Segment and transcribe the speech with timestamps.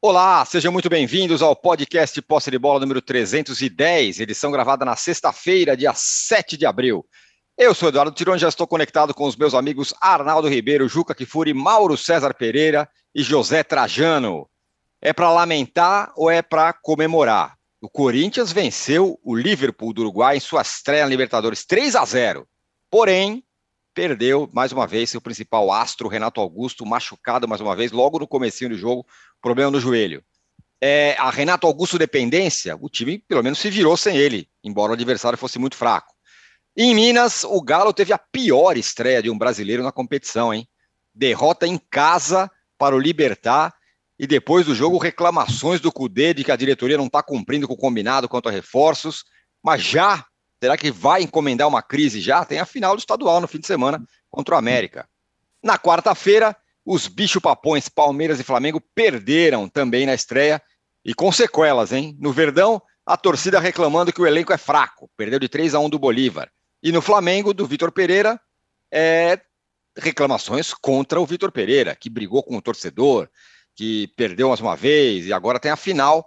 [0.00, 5.76] Olá, sejam muito bem-vindos ao podcast Posse de Bola número 310, edição gravada na sexta-feira,
[5.76, 7.04] dia 7 de abril.
[7.56, 11.52] Eu sou Eduardo Tironi, já estou conectado com os meus amigos Arnaldo Ribeiro, Juca Kifuri,
[11.52, 14.48] Mauro César Pereira e José Trajano.
[15.02, 17.56] É para lamentar ou é para comemorar?
[17.80, 22.46] O Corinthians venceu o Liverpool do Uruguai em sua estreia na Libertadores 3 a 0.
[22.88, 23.42] Porém,
[23.98, 28.28] perdeu mais uma vez seu principal astro, Renato Augusto, machucado mais uma vez, logo no
[28.28, 29.04] comecinho do jogo,
[29.40, 30.22] problema no joelho.
[30.80, 34.94] É, a Renato Augusto dependência, o time pelo menos se virou sem ele, embora o
[34.94, 36.14] adversário fosse muito fraco.
[36.76, 40.68] Em Minas, o Galo teve a pior estreia de um brasileiro na competição, hein?
[41.12, 42.48] Derrota em casa
[42.78, 43.74] para o Libertar
[44.16, 47.74] e depois do jogo reclamações do Cudê de que a diretoria não está cumprindo com
[47.74, 49.24] o combinado quanto a reforços,
[49.62, 50.24] mas já
[50.60, 52.44] Será que vai encomendar uma crise já?
[52.44, 55.08] Tem a final do estadual no fim de semana contra o América.
[55.62, 56.56] Na quarta-feira,
[56.90, 60.60] os bicho-papões Palmeiras e Flamengo perderam também na estreia
[61.04, 62.16] e com sequelas, hein?
[62.18, 65.90] No Verdão, a torcida reclamando que o elenco é fraco, perdeu de 3 a 1
[65.90, 66.50] do Bolívar.
[66.82, 68.40] E no Flamengo, do Vitor Pereira,
[68.90, 69.38] é
[69.98, 73.28] reclamações contra o Vitor Pereira, que brigou com o torcedor,
[73.76, 76.26] que perdeu mais uma vez e agora tem a final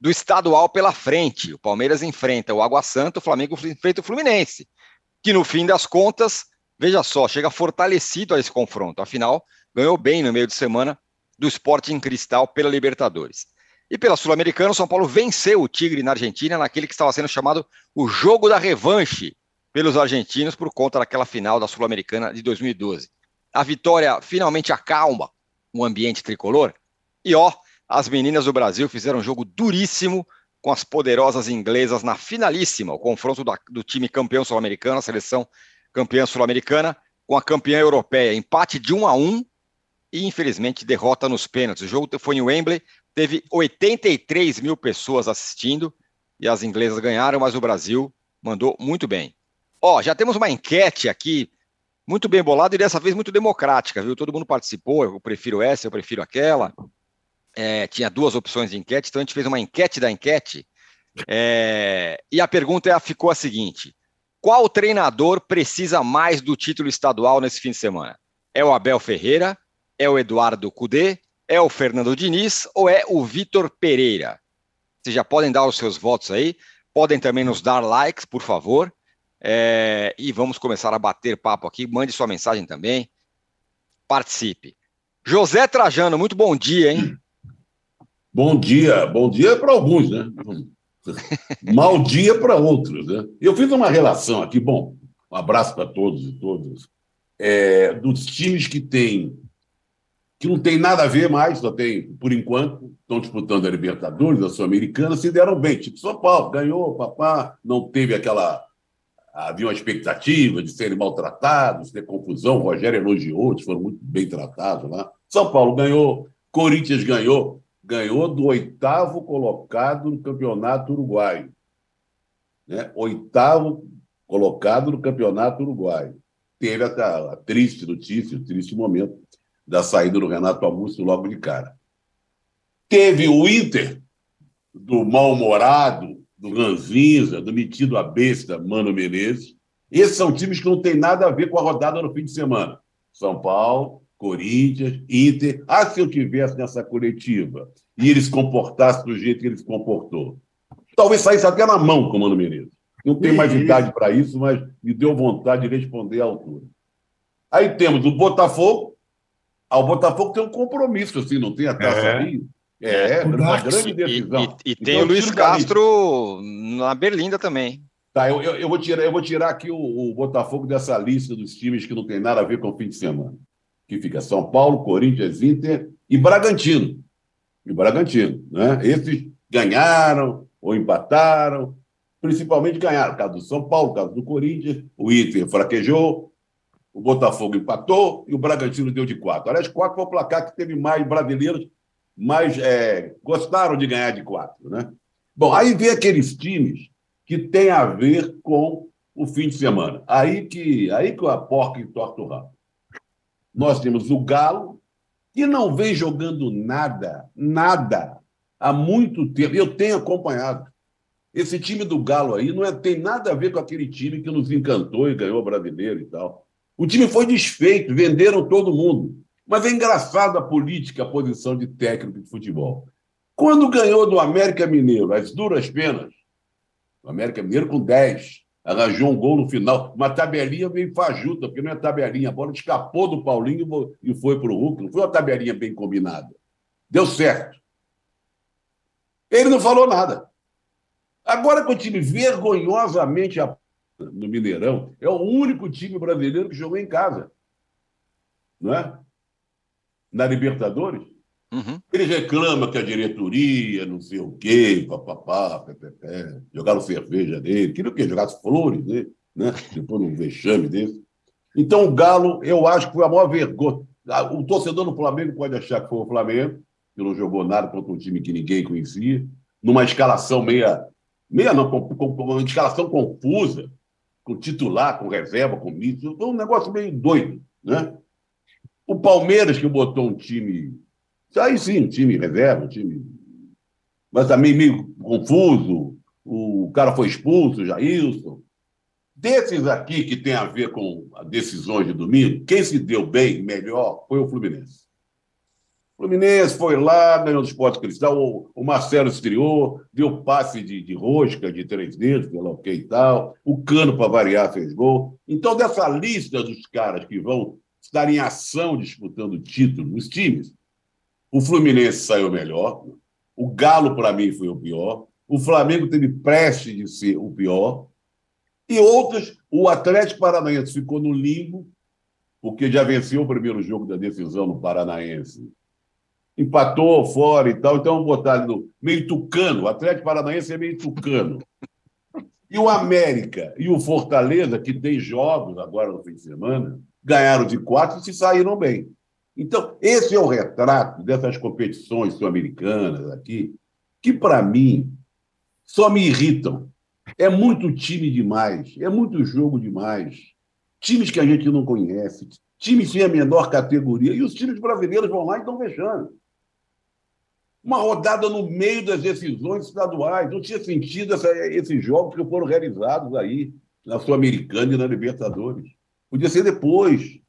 [0.00, 1.54] do estadual pela frente.
[1.54, 4.68] O Palmeiras enfrenta o Água Santa, o Flamengo enfrenta o Fluminense,
[5.22, 9.00] que no fim das contas, veja só, chega fortalecido a esse confronto.
[9.00, 9.44] Afinal,
[9.74, 10.98] ganhou bem no meio de semana
[11.38, 13.46] do Sporting Cristal pela Libertadores.
[13.90, 17.26] E pela Sul-Americana, o São Paulo venceu o Tigre na Argentina, naquele que estava sendo
[17.26, 19.36] chamado o jogo da revanche
[19.72, 23.10] pelos argentinos por conta daquela final da Sul-Americana de 2012.
[23.52, 25.30] A vitória finalmente acalma
[25.72, 26.72] o ambiente tricolor.
[27.24, 27.52] E ó,
[27.88, 30.26] as meninas do Brasil fizeram um jogo duríssimo
[30.62, 35.48] com as poderosas inglesas na finalíssima, o confronto da, do time campeão sul-americano, a seleção
[35.92, 36.96] campeã sul-americana,
[37.26, 38.34] com a campeã europeia.
[38.34, 39.44] Empate de 1 a 1
[40.12, 41.84] e, infelizmente, derrota nos pênaltis.
[41.84, 42.82] O jogo foi em Wembley,
[43.14, 45.92] teve 83 mil pessoas assistindo
[46.38, 48.12] e as inglesas ganharam, mas o Brasil
[48.42, 49.34] mandou muito bem.
[49.80, 51.50] Ó, já temos uma enquete aqui,
[52.06, 54.16] muito bem bolada e dessa vez muito democrática, viu?
[54.16, 56.72] Todo mundo participou, eu prefiro essa, eu prefiro aquela
[57.56, 60.66] é, tinha duas opções de enquete, então a gente fez uma enquete da enquete.
[61.26, 63.94] É, e a pergunta ficou a seguinte:
[64.40, 68.18] qual treinador precisa mais do título estadual nesse fim de semana?
[68.54, 69.58] É o Abel Ferreira?
[70.00, 71.18] É o Eduardo Cudê?
[71.46, 74.40] É o Fernando Diniz ou é o Vitor Pereira?
[75.02, 76.56] Vocês já podem dar os seus votos aí,
[76.94, 78.90] podem também nos dar likes, por favor.
[79.38, 81.86] É, e vamos começar a bater papo aqui.
[81.86, 83.10] Mande sua mensagem também.
[84.08, 84.74] Participe.
[85.22, 87.14] José Trajano, muito bom dia, hein?
[88.32, 90.30] Bom dia, bom dia para alguns, né?
[91.74, 93.26] Mal dia para outros, né?
[93.38, 94.96] Eu fiz uma relação aqui, bom,
[95.30, 96.88] um abraço para todos e todas,
[97.38, 99.38] é, dos times que tem
[100.40, 104.42] que não tem nada a ver mais, só tem, por enquanto, estão disputando a Libertadores,
[104.42, 105.78] a Sul-Americana, se deram bem.
[105.78, 108.64] Tipo São Paulo, ganhou, papá, não teve aquela.
[109.32, 112.56] Havia uma expectativa de serem maltratados, ter confusão.
[112.56, 115.12] O Rogério elogiou, eles foram muito bem tratados lá.
[115.28, 121.52] São Paulo ganhou, Corinthians ganhou ganhou do oitavo colocado no campeonato uruguaio.
[122.64, 122.88] Né?
[122.94, 123.84] Oitavo
[124.28, 126.16] colocado no campeonato uruguaio.
[126.56, 129.18] Teve a, a triste notícia, o triste momento
[129.70, 131.72] da saída do Renato Augusto logo de cara.
[132.88, 134.02] Teve o Inter,
[134.74, 139.54] do mal-humorado, do ranzinza, do metido a besta Mano Menezes.
[139.88, 142.32] Esses são times que não têm nada a ver com a rodada no fim de
[142.32, 142.80] semana.
[143.12, 145.62] São Paulo, Corinthians, Inter.
[145.68, 149.64] Ah, se eu tivesse nessa coletiva e ele se comportasse do jeito que ele se
[149.64, 150.36] comportou.
[150.96, 152.72] Talvez saísse até na mão com o Mano Menezes.
[153.04, 156.64] Não tenho mais idade para isso, mas me deu vontade de responder à altura.
[157.52, 158.89] Aí temos o Botafogo.
[159.70, 162.22] Ah, o Botafogo tem um compromisso, assim, não tem a taça é.
[162.22, 162.48] Rio.
[162.82, 164.56] É, é uma grande decisão.
[164.64, 167.82] E, e, e então, tem o Luiz Castro na Berlinda também.
[168.12, 171.36] Tá, eu, eu, eu, vou tirar, eu vou tirar aqui o, o Botafogo dessa lista
[171.36, 173.38] dos times que não tem nada a ver com o fim de semana
[173.90, 177.02] que fica São Paulo, Corinthians, Inter e Bragantino.
[177.66, 178.46] E Bragantino.
[178.48, 178.78] Né?
[178.86, 181.76] Esses ganharam ou empataram,
[182.20, 183.14] principalmente ganharam.
[183.14, 186.29] O caso do São Paulo, o caso do Corinthians, o Inter fraquejou,
[186.92, 189.50] o Botafogo empatou e o Bragantino deu de quatro.
[189.50, 191.66] Aliás, quatro foi o placar que teve mais brasileiros,
[192.16, 194.68] mais é, gostaram de ganhar de quatro.
[194.68, 194.90] Né?
[195.34, 196.90] Bom, aí vem aqueles times
[197.24, 200.02] que têm a ver com o fim de semana.
[200.06, 202.50] Aí que, aí que a porca entorta o rabo.
[203.54, 204.80] Nós temos o Galo,
[205.32, 208.18] que não vem jogando nada, nada,
[208.58, 209.54] há muito tempo.
[209.54, 210.68] Eu tenho acompanhado.
[211.32, 214.30] Esse time do Galo aí não é, tem nada a ver com aquele time que
[214.30, 216.46] nos encantou e ganhou o brasileiro e tal.
[216.80, 219.22] O time foi desfeito, venderam todo mundo.
[219.46, 222.88] Mas é engraçado a política, a posição de técnico de futebol.
[223.36, 226.10] Quando ganhou do América Mineiro, as duras penas,
[227.02, 231.60] o América Mineiro com 10, arranjou um gol no final, uma tabelinha meio fajuta, porque
[231.60, 235.02] não é tabelinha, a bola escapou do Paulinho e foi para o Hulk, não foi
[235.02, 236.34] uma tabelinha bem combinada.
[236.88, 237.60] Deu certo.
[239.30, 240.30] Ele não falou nada.
[241.26, 243.38] Agora com o time vergonhosamente
[244.00, 247.30] no Mineirão, é o único time brasileiro que jogou em casa.
[248.60, 248.98] Não é?
[250.12, 251.02] Na Libertadores.
[251.52, 251.80] Uhum.
[251.92, 255.64] Ele reclama que a diretoria, não sei o quê, papapá,
[256.52, 258.08] jogaram cerveja dele, queria o quê?
[258.08, 259.52] Jogasse flores dele, né?
[259.74, 261.02] Depois um vexame desse.
[261.56, 263.84] Então, o Galo, eu acho que foi a maior vergonha.
[264.08, 266.62] Ah, o torcedor do Flamengo pode achar que foi o Flamengo,
[266.94, 269.26] que não jogou nada contra um time que ninguém conhecia,
[269.62, 270.86] numa escalação meia.
[271.28, 273.70] meia não, com, com uma escalação confusa,
[274.30, 276.16] com titular, com reserva, com míssil.
[276.16, 277.96] Foi um negócio meio doido, né?
[278.86, 280.80] O Palmeiras, que botou um time
[281.36, 283.04] Aí sim, time reserva, time.
[284.10, 285.96] Mas também meio confuso.
[286.24, 288.42] O cara foi expulso, Jailson.
[289.14, 294.06] Desses aqui que tem a ver com decisões de domingo, quem se deu bem, melhor,
[294.08, 294.89] foi o Fluminense.
[296.00, 300.80] O Fluminense foi lá, ganhou do esporte cristal, o, o Marcelo estreou, deu passe de,
[300.80, 303.36] de rosca de três dedos, pelo ok e tal.
[303.44, 305.20] O Cano, para variar, fez gol.
[305.28, 310.54] Então, dessa lista dos caras que vão estar em ação disputando título nos times,
[311.30, 312.82] o Fluminense saiu melhor.
[313.36, 315.06] O Galo, para mim, foi o pior.
[315.28, 317.88] O Flamengo teve preste de ser o pior.
[318.66, 321.68] E outras, o Atlético Paranaense ficou no limbo,
[322.40, 325.46] porque já venceu o primeiro jogo da decisão no Paranaense.
[326.40, 329.64] Empatou fora e tal, então vamos botar ali no meio tucano.
[329.64, 331.38] O Atlético Paranaense é meio tucano.
[332.50, 337.44] E o América e o Fortaleza, que tem jogos agora no fim de semana, ganharam
[337.44, 338.90] de quatro e se saíram bem.
[339.36, 343.54] Então, esse é o retrato dessas competições sul-americanas aqui,
[344.00, 344.90] que, para mim,
[345.62, 346.70] só me irritam.
[347.18, 350.16] É muito time demais, é muito jogo demais.
[350.80, 352.26] Times que a gente não conhece,
[352.58, 356.18] times sem a menor categoria, e os times brasileiros vão lá e estão fechando.
[357.62, 360.30] Uma rodada no meio das decisões estaduais.
[360.30, 363.52] Não tinha sentido essa, esses jogos que foram realizados aí,
[363.84, 365.70] na Sul-Americana e na Libertadores.
[366.10, 367.20] Podia ser depois.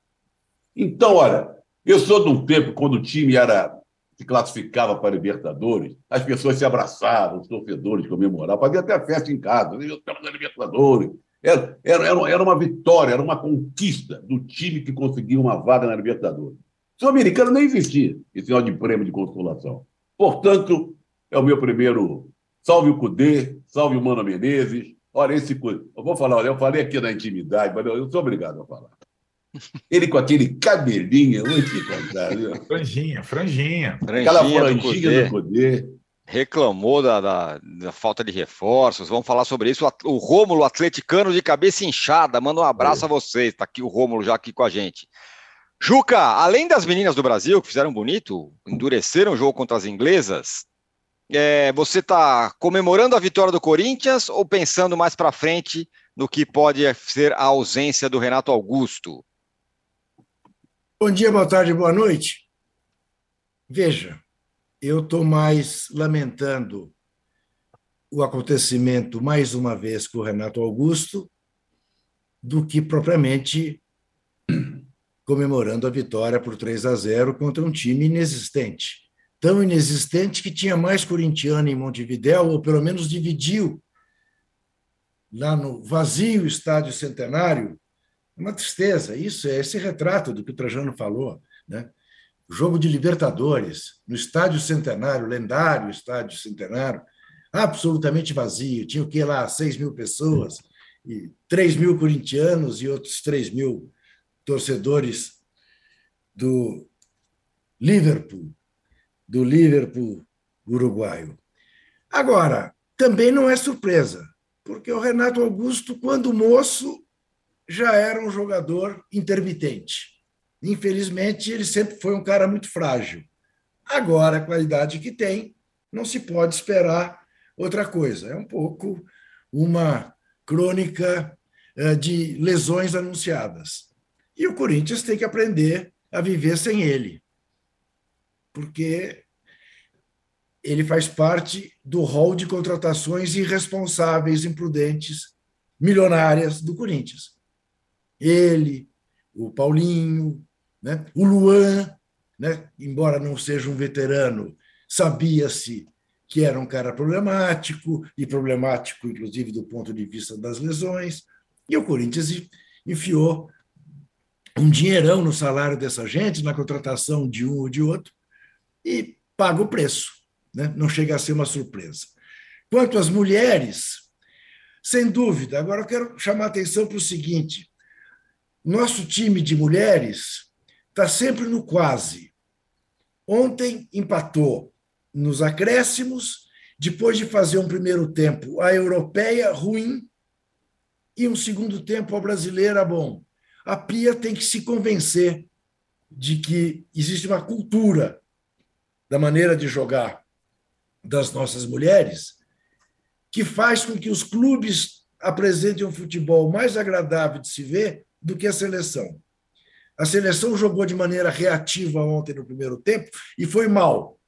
[0.76, 1.50] Então, olha,
[1.86, 3.78] eu sou de um tempo quando o time era
[4.22, 9.40] se classificava para Libertadores, as pessoas se abraçavam, os torcedores comemoravam, faziam até festa em
[9.40, 11.10] casa, estamos na Libertadores.
[11.42, 15.96] Era, era, era uma vitória, era uma conquista do time que conseguiu uma vaga na
[15.96, 16.60] Libertadores.
[16.98, 19.88] Sul-Americano nem existia esse sinal de prêmio de consolação.
[20.22, 20.96] Portanto,
[21.32, 22.30] é o meu primeiro.
[22.62, 24.94] Salve o Cudê, salve o Mano Menezes.
[25.12, 25.60] Olha, esse.
[25.60, 28.92] Eu vou falar, olha, eu falei aqui na intimidade, mas eu sou obrigado a falar.
[29.90, 32.56] Ele com aquele cabelinho, contar, viu?
[32.68, 34.00] Franjinha, franjinha.
[34.00, 35.90] Aquela franjinha do poder.
[36.28, 39.10] Reclamou da, da, da, falta de reforços.
[39.10, 39.92] Vamos falar sobre isso.
[40.06, 43.06] O Rômulo, atleticano de cabeça inchada, manda um abraço é.
[43.06, 43.48] a vocês.
[43.48, 45.08] Está aqui o Rômulo já aqui com a gente.
[45.84, 50.68] Juca, além das meninas do Brasil, que fizeram bonito, endureceram o jogo contra as inglesas,
[51.28, 56.46] é, você está comemorando a vitória do Corinthians ou pensando mais para frente no que
[56.46, 59.26] pode ser a ausência do Renato Augusto?
[61.00, 62.48] Bom dia, boa tarde, boa noite.
[63.68, 64.22] Veja,
[64.80, 66.94] eu estou mais lamentando
[68.12, 71.28] o acontecimento, mais uma vez, com o Renato Augusto,
[72.44, 73.82] do que propriamente
[75.26, 79.02] comemorando a vitória por 3 a 0 contra um time inexistente.
[79.40, 83.82] Tão inexistente que tinha mais corintiano em Montevidéu, ou pelo menos dividiu
[85.32, 87.80] lá no vazio estádio centenário
[88.36, 89.16] uma tristeza.
[89.16, 91.42] Isso é esse retrato do que o Trajano falou.
[91.68, 91.90] Né?
[92.50, 97.02] Jogo de Libertadores, no Estádio Centenário, lendário Estádio Centenário,
[97.54, 98.86] absolutamente vazio.
[98.86, 99.48] Tinha o que lá?
[99.48, 100.58] 6 mil pessoas,
[101.06, 103.92] e 3 mil corintianos e outros 3 mil
[104.46, 105.40] torcedores
[106.34, 106.88] do
[107.80, 108.54] Liverpool,
[109.28, 110.26] do Liverpool
[110.66, 111.38] uruguaio.
[112.10, 114.28] Agora, também não é surpresa,
[114.64, 117.04] porque o Renato Augusto, quando moço,
[117.68, 120.22] já era um jogador intermitente.
[120.62, 123.24] Infelizmente, ele sempre foi um cara muito frágil.
[123.86, 125.56] Agora, a qualidade que tem,
[125.92, 127.22] não se pode esperar
[127.58, 128.28] outra coisa.
[128.30, 129.04] É um pouco
[129.52, 130.14] uma
[130.46, 131.38] crônica
[131.76, 133.91] eh, de lesões anunciadas.
[134.38, 137.22] E o Corinthians tem que aprender a viver sem ele,
[138.54, 139.24] porque
[140.64, 145.36] ele faz parte do rol de contratações irresponsáveis, imprudentes,
[145.80, 147.42] milionárias do Corinthians
[148.22, 148.88] ele,
[149.34, 150.46] o Paulinho,
[150.82, 151.04] né?
[151.16, 151.90] o Luan,
[152.38, 152.70] né?
[152.80, 154.56] embora não seja um veterano,
[154.88, 155.88] sabia-se
[156.28, 161.24] que era um cara problemático, e problemático, inclusive, do ponto de vista das lesões,
[161.68, 162.48] e o Corinthians
[162.86, 163.50] enfiou
[164.62, 168.14] um dinheirão no salário dessa gente, na contratação de um ou de outro,
[168.86, 170.12] e paga o preço.
[170.54, 170.72] Né?
[170.78, 172.06] Não chega a ser uma surpresa.
[172.70, 174.02] Quanto às mulheres,
[174.84, 177.72] sem dúvida, agora eu quero chamar a atenção para o seguinte:
[178.64, 180.52] nosso time de mulheres
[180.90, 182.32] está sempre no quase.
[183.28, 184.72] Ontem empatou
[185.14, 190.08] nos acréscimos, depois de fazer um primeiro tempo a europeia ruim
[191.18, 193.24] e um segundo tempo a brasileira bom.
[193.66, 195.46] A Pia tem que se convencer
[196.10, 198.22] de que existe uma cultura
[199.10, 200.24] da maneira de jogar
[201.04, 202.36] das nossas mulheres
[203.32, 208.36] que faz com que os clubes apresentem um futebol mais agradável de se ver do
[208.36, 209.20] que a seleção.
[209.98, 214.20] A seleção jogou de maneira reativa ontem no primeiro tempo e foi mal.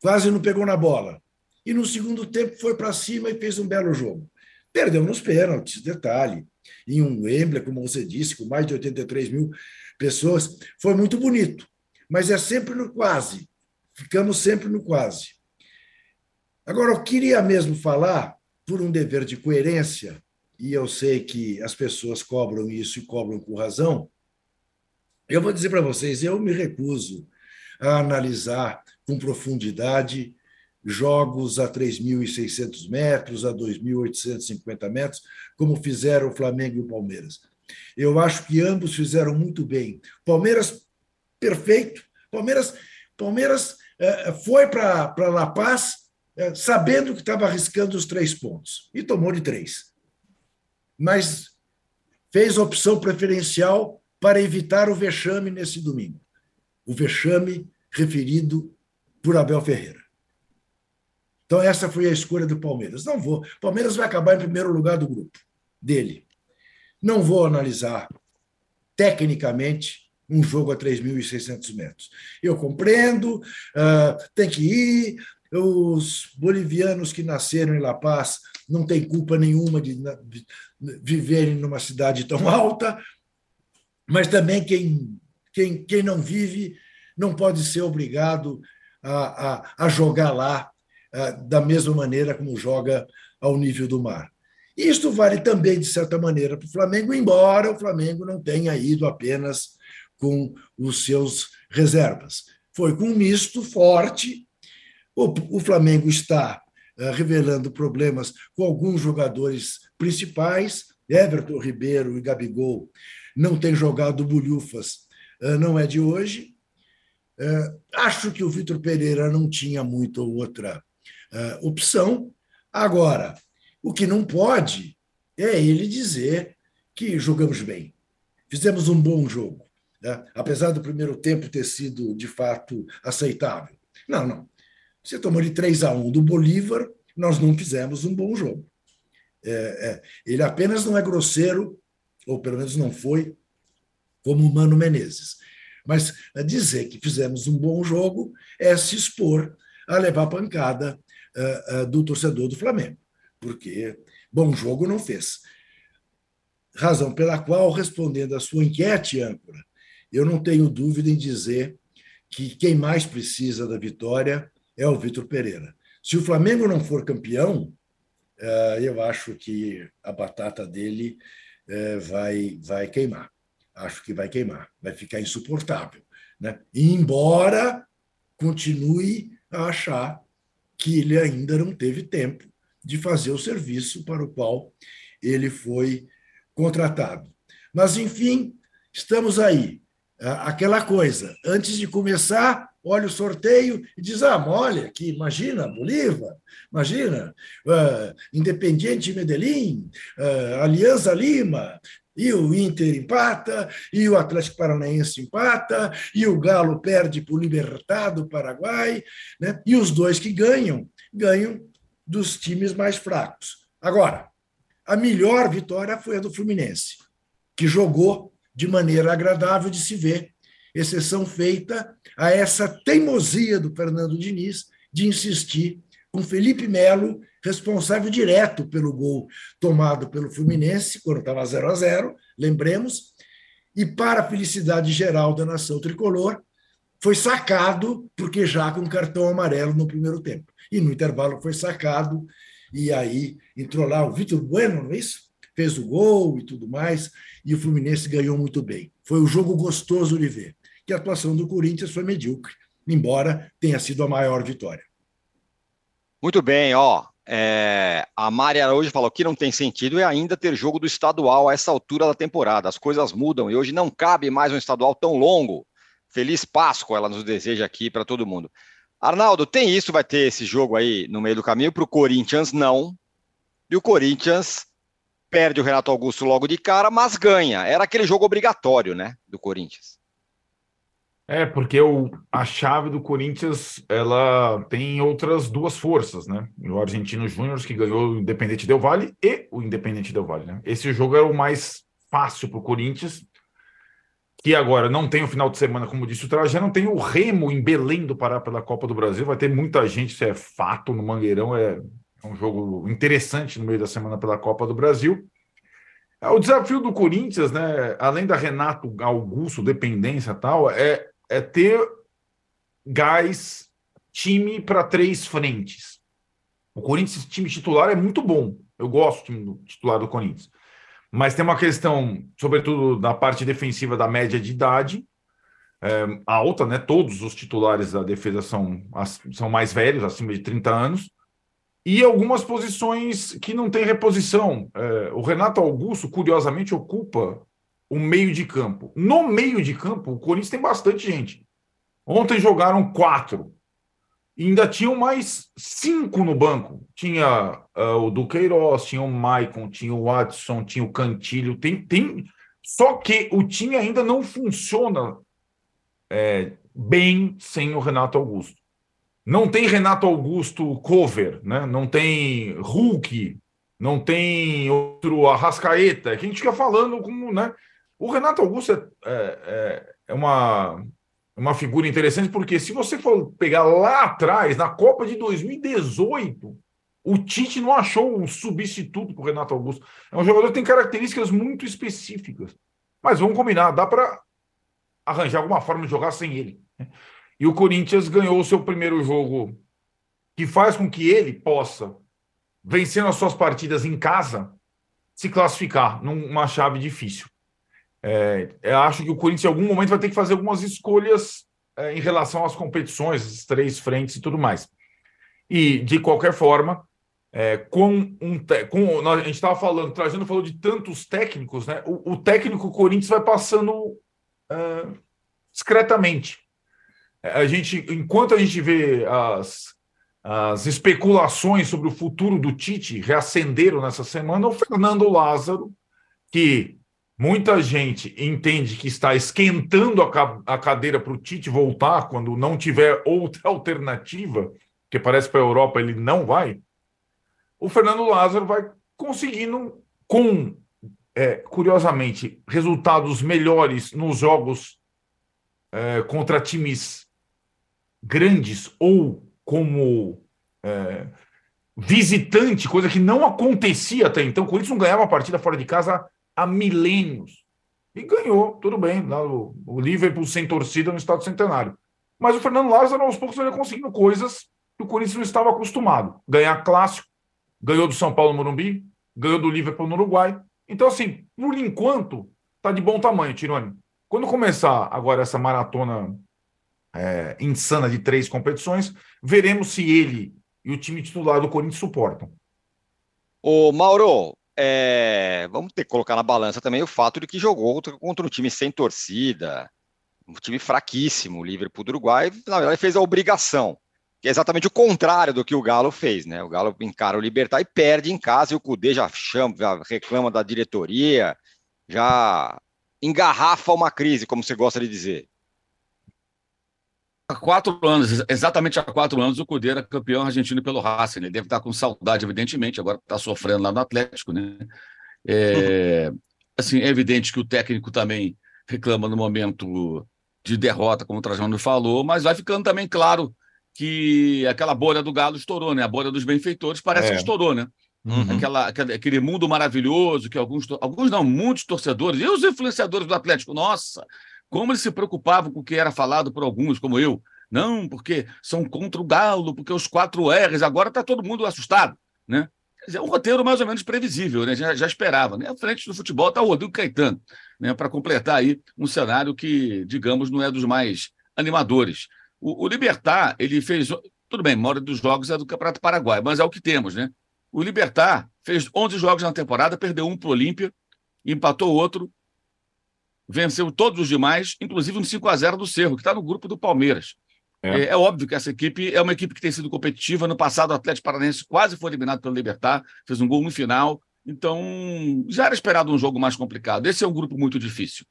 [0.00, 1.22] Quase não pegou na bola.
[1.64, 4.28] E no segundo tempo foi para cima e fez um belo jogo.
[4.72, 6.46] Perdeu nos pênaltis, detalhe.
[6.86, 9.50] Em um Wembley, como você disse, com mais de 83 mil
[9.98, 10.58] pessoas.
[10.80, 11.66] Foi muito bonito.
[12.08, 13.48] Mas é sempre no quase.
[13.94, 15.30] Ficamos sempre no quase.
[16.64, 20.22] Agora, eu queria mesmo falar, por um dever de coerência,
[20.58, 24.10] e eu sei que as pessoas cobram isso e cobram com razão,
[25.28, 27.28] eu vou dizer para vocês, eu me recuso
[27.80, 30.34] a analisar com profundidade
[30.88, 35.22] jogos a 3.600 metros, a 2.850 metros,
[35.56, 37.40] como fizeram o Flamengo e o Palmeiras.
[37.96, 40.00] Eu acho que ambos fizeram muito bem.
[40.24, 40.86] Palmeiras,
[41.38, 42.02] perfeito.
[42.30, 42.74] Palmeiras,
[43.16, 49.02] Palmeiras eh, foi para La Paz eh, sabendo que estava arriscando os três pontos e
[49.02, 49.92] tomou de três.
[50.96, 51.50] Mas
[52.32, 56.20] fez opção preferencial para evitar o vexame nesse domingo.
[56.86, 58.74] O vexame referido
[59.22, 60.07] por Abel Ferreira.
[61.48, 63.06] Então, essa foi a escolha do Palmeiras.
[63.06, 63.38] Não vou.
[63.40, 65.38] O Palmeiras vai acabar em primeiro lugar do grupo
[65.80, 66.26] dele.
[67.02, 68.06] Não vou analisar
[68.94, 72.10] tecnicamente um jogo a 3.600 metros.
[72.42, 75.16] Eu compreendo, uh, tem que ir.
[75.50, 79.94] Os bolivianos que nasceram em La Paz não têm culpa nenhuma de,
[80.26, 80.46] de
[81.02, 82.98] viverem numa cidade tão alta,
[84.06, 85.18] mas também quem,
[85.50, 86.76] quem, quem não vive
[87.16, 88.60] não pode ser obrigado
[89.02, 90.70] a, a, a jogar lá
[91.46, 93.06] da mesma maneira como joga
[93.40, 94.30] ao nível do mar.
[94.76, 99.06] Isto vale também, de certa maneira, para o Flamengo, embora o Flamengo não tenha ido
[99.06, 99.70] apenas
[100.16, 102.44] com os seus reservas.
[102.72, 104.46] Foi com um misto forte.
[105.16, 106.62] O, o Flamengo está
[106.96, 112.88] uh, revelando problemas com alguns jogadores principais, Everton Ribeiro e Gabigol,
[113.36, 115.08] não tem jogado bolhufas,
[115.40, 116.54] eh, não é de hoje.
[117.38, 120.82] Eh, acho que o Vitor Pereira não tinha muita outra
[121.32, 122.32] eh, opção.
[122.72, 123.34] Agora,
[123.82, 124.96] o que não pode
[125.36, 126.56] é ele dizer
[126.94, 127.94] que jogamos bem,
[128.48, 129.64] fizemos um bom jogo,
[130.02, 130.24] né?
[130.34, 133.76] apesar do primeiro tempo ter sido de fato aceitável.
[134.08, 134.48] Não, não.
[135.02, 138.66] Você tomou de 3 a 1 do Bolívar, nós não fizemos um bom jogo.
[139.44, 141.78] É, é, ele apenas não é grosseiro
[142.28, 143.34] ou pelo menos não foi,
[144.22, 145.38] como o Mano Menezes.
[145.86, 146.12] Mas
[146.46, 149.56] dizer que fizemos um bom jogo é se expor
[149.88, 151.00] a levar pancada
[151.38, 152.98] uh, uh, do torcedor do Flamengo,
[153.40, 153.96] porque
[154.32, 155.40] bom jogo não fez.
[156.76, 159.58] Razão pela qual, respondendo à sua enquete, âncora,
[160.12, 161.76] eu não tenho dúvida em dizer
[162.28, 165.74] que quem mais precisa da vitória é o Vitor Pereira.
[166.02, 167.72] Se o Flamengo não for campeão,
[168.40, 171.18] uh, eu acho que a batata dele
[172.00, 173.30] vai, vai queimar.
[173.74, 176.00] Acho que vai queimar, vai ficar insuportável.
[176.40, 176.58] Né?
[176.74, 177.86] Embora
[178.38, 180.18] continue a achar
[180.78, 182.46] que ele ainda não teve tempo
[182.84, 184.72] de fazer o serviço para o qual
[185.22, 186.06] ele foi
[186.54, 187.30] contratado.
[187.74, 188.54] Mas, enfim,
[188.92, 189.82] estamos aí.
[190.20, 196.34] Aquela coisa, antes de começar, olha o sorteio e diz: ah, olha aqui, imagina, Bolívar,
[196.72, 197.34] imagina,
[197.66, 201.80] uh, Independiente Medellín, uh, Aliança Lima,
[202.18, 207.38] e o Inter empata, e o Atlético Paranaense empata, e o Galo perde para o
[207.38, 209.04] Libertado Paraguai,
[209.40, 209.62] né?
[209.64, 211.60] e os dois que ganham, ganham
[212.04, 213.68] dos times mais fracos.
[213.80, 214.28] Agora,
[214.84, 216.96] a melhor vitória foi a do Fluminense,
[217.56, 220.30] que jogou de maneira agradável de se ver
[220.74, 225.80] exceção feita a essa teimosia do Fernando Diniz de insistir
[226.18, 229.28] com Felipe Melo, responsável direto pelo gol
[229.60, 233.14] tomado pelo Fluminense, quando estava 0 a 0 lembremos,
[233.74, 236.42] e para a felicidade geral da nação tricolor,
[237.00, 240.52] foi sacado, porque já com cartão amarelo no primeiro tempo.
[240.72, 242.26] E no intervalo foi sacado,
[242.72, 245.28] e aí entrou lá o Vitor Bueno, não é isso?
[245.54, 247.12] Fez o gol e tudo mais,
[247.44, 248.92] e o Fluminense ganhou muito bem.
[249.04, 250.56] Foi um jogo gostoso de ver.
[250.84, 252.54] Que a atuação do Corinthians foi medíocre,
[252.88, 254.87] embora tenha sido a maior vitória.
[256.22, 257.04] Muito bem, ó.
[257.30, 261.48] É, a Mari Araújo falou que não tem sentido é ainda ter jogo do estadual
[261.48, 262.68] a essa altura da temporada.
[262.68, 265.66] As coisas mudam e hoje não cabe mais um estadual tão longo.
[266.08, 268.50] Feliz Páscoa, ela nos deseja aqui para todo mundo.
[268.98, 272.52] Arnaldo, tem isso, vai ter esse jogo aí no meio do caminho para o Corinthians,
[272.52, 272.96] não.
[273.70, 274.66] E o Corinthians
[275.30, 277.64] perde o Renato Augusto logo de cara, mas ganha.
[277.66, 279.97] Era aquele jogo obrigatório, né, do Corinthians.
[281.30, 286.48] É, porque o, a chave do Corinthians, ela tem outras duas forças, né?
[286.58, 290.62] O Argentino Júnior, que ganhou o Independente Del Vale, e o Independente Del Vale, né?
[290.64, 293.26] Esse jogo era o mais fácil para o Corinthians,
[294.42, 297.52] que agora não tem o final de semana, como disse o Trajano, tem o Remo
[297.52, 300.94] em Belém do Pará pela Copa do Brasil, vai ter muita gente, isso é fato,
[300.94, 301.78] no Mangueirão, é,
[302.24, 305.28] é um jogo interessante no meio da semana pela Copa do Brasil.
[306.22, 311.40] É, o desafio do Corinthians, né, além da Renato Augusto, dependência e tal, é, é
[311.40, 311.80] ter
[312.86, 313.68] gás,
[314.12, 315.98] time para três frentes.
[316.74, 318.56] O Corinthians, time titular, é muito bom.
[318.78, 320.50] Eu gosto do time titular do Corinthians.
[321.10, 325.04] Mas tem uma questão, sobretudo na parte defensiva da média de idade,
[325.80, 326.78] é, alta, né?
[326.78, 328.82] Todos os titulares da defesa são,
[329.32, 331.10] são mais velhos, acima de 30 anos,
[331.86, 334.70] e algumas posições que não tem reposição.
[334.74, 337.40] É, o Renato Augusto, curiosamente, ocupa
[337.88, 338.92] o meio de campo.
[338.94, 341.44] No meio de campo, o Corinthians tem bastante gente.
[342.06, 343.54] Ontem jogaram quatro
[344.38, 346.86] ainda tinham mais cinco no banco.
[346.94, 351.56] Tinha uh, o Duqueiroz, tinha o Maicon, tinha o Watson, tinha o Cantilho.
[351.56, 352.24] Tem, tem...
[352.62, 355.16] Só que o time ainda não funciona
[356.10, 358.56] é, bem sem o Renato Augusto.
[359.26, 361.66] Não tem Renato Augusto cover, né?
[361.66, 363.36] não tem Hulk,
[363.78, 367.32] não tem outro Arrascaeta, que a gente fica falando como.
[367.32, 367.52] Né?
[367.98, 370.84] O Renato Augusto é, é, é uma
[371.38, 376.58] uma figura interessante, porque se você for pegar lá atrás, na Copa de 2018,
[377.04, 379.86] o Tite não achou um substituto para o Renato Augusto.
[380.10, 382.56] É um jogador que tem características muito específicas.
[383.00, 384.20] Mas vamos combinar, dá para
[385.06, 386.60] arranjar alguma forma de jogar sem ele.
[386.76, 386.88] Né?
[387.38, 389.56] E o Corinthians ganhou o seu primeiro jogo,
[390.36, 391.96] que faz com que ele possa,
[392.64, 394.52] vencendo as suas partidas em casa,
[395.14, 397.28] se classificar numa chave difícil.
[398.02, 401.44] É, eu acho que o Corinthians, em algum momento, vai ter que fazer algumas escolhas
[401.76, 404.68] é, em relação às competições, as três frentes e tudo mais.
[405.50, 406.86] E, de qualquer forma,
[407.32, 408.38] é, com um
[408.70, 411.82] com, a gente estava falando, Trajano falou de tantos técnicos, né?
[411.86, 413.98] O, o técnico Corinthians vai passando
[414.50, 414.86] é,
[415.52, 416.38] discretamente.
[417.22, 419.74] É, a gente, enquanto a gente vê as,
[420.22, 425.72] as especulações sobre o futuro do Tite reacenderam nessa semana, o Fernando Lázaro,
[426.32, 426.77] que
[427.18, 433.02] Muita gente entende que está esquentando a, cadeira para o Tite voltar quando não tiver
[433.04, 434.52] outra alternativa,
[434.88, 436.60] que parece para a Europa ele não vai.
[437.58, 440.56] O Fernando Lázaro vai conseguindo, com,
[441.12, 444.78] é, curiosamente, resultados melhores nos jogos
[445.72, 447.04] é, contra times
[448.00, 450.22] grandes ou como
[450.62, 451.08] é,
[451.76, 454.44] visitante, coisa que não acontecia até então.
[454.44, 457.44] O Corinthians não ganhava a partida fora de casa há milênios.
[457.94, 461.76] E ganhou, tudo bem, lá, o, o Liverpool sem torcida no Estado Centenário.
[462.16, 466.20] Mas o Fernando Lázaro, aos poucos, ia conseguindo coisas que o Corinthians não estava acostumado.
[466.28, 467.08] Ganhar clássico,
[467.60, 468.84] ganhou do São Paulo no Morumbi,
[469.16, 470.40] ganhou do Liverpool no Uruguai.
[470.68, 472.30] Então, assim, por enquanto,
[472.62, 473.74] tá de bom tamanho, Tirone.
[474.08, 476.16] Quando começar agora essa maratona
[476.94, 480.32] é, insana de três competições, veremos se ele
[480.64, 482.30] e o time titular do Corinthians suportam.
[483.42, 487.80] Ô, Mauro, é, vamos ter que colocar na balança também o fato de que jogou
[488.00, 489.70] contra um time sem torcida,
[490.26, 493.78] um time fraquíssimo, o Liverpool do Uruguai, na verdade fez a obrigação,
[494.20, 496.42] que é exatamente o contrário do que o Galo fez, né?
[496.42, 499.80] O Galo encara o Libertar e perde em casa, e o Cudê já chama, já
[499.88, 501.36] reclama da diretoria,
[501.88, 502.60] já
[503.00, 505.28] engarrafa uma crise, como você gosta de dizer
[507.28, 511.20] há quatro anos, exatamente há quatro anos, o Cudê era campeão argentino pelo Racing.
[511.20, 511.32] Ele né?
[511.32, 514.56] deve estar com saudade, evidentemente, agora está sofrendo lá no Atlético, né?
[515.26, 516.10] É,
[516.56, 518.36] assim, é evidente que o técnico também
[518.68, 520.06] reclama no momento
[520.42, 523.34] de derrota, como o Trajano falou, mas vai ficando também claro
[523.74, 525.82] que aquela bolha do Galo estourou, né?
[525.82, 527.10] A bolha dos benfeitores parece é.
[527.10, 527.66] que estourou, né?
[528.04, 528.36] Uhum.
[528.36, 533.52] Aquela, aquele mundo maravilhoso que alguns, alguns não, muitos torcedores, e os influenciadores do Atlético,
[533.52, 534.04] nossa,
[534.50, 537.22] Como eles se preocupavam com o que era falado por alguns, como eu.
[537.50, 541.96] Não, porque são contra o Galo, porque os quatro R's, agora está todo mundo assustado.
[542.26, 542.48] Né?
[542.92, 544.54] É um roteiro mais ou menos previsível, né?
[544.54, 545.36] já, já esperava.
[545.36, 545.48] Né?
[545.48, 547.20] À frente do futebol está o Rodrigo Caetano,
[547.58, 547.74] né?
[547.74, 552.08] para completar aí um cenário que, digamos, não é dos mais animadores.
[552.40, 553.88] O, o Libertar, ele fez.
[554.28, 557.08] Tudo bem, a dos jogos é do Campeonato Paraguai, mas é o que temos, né?
[557.50, 560.72] O Libertar fez 11 jogos na temporada, perdeu um para o Olímpia,
[561.24, 562.10] empatou outro,
[563.28, 566.48] venceu todos os demais, inclusive um 5 a 0 do Cerro, que está no grupo
[566.48, 567.14] do Palmeiras.
[567.62, 567.80] É.
[567.80, 567.84] é.
[567.88, 567.96] é.
[567.96, 570.26] óbvio que essa equipe é uma equipe que tem sido competitiva.
[570.26, 574.00] No passado, o Atlético Paranaense quase foi eliminado pelo Libertar, fez um gol no final.
[574.26, 576.86] Então, já era esperado um jogo mais complicado.
[576.86, 578.04] Esse é um grupo muito difícil.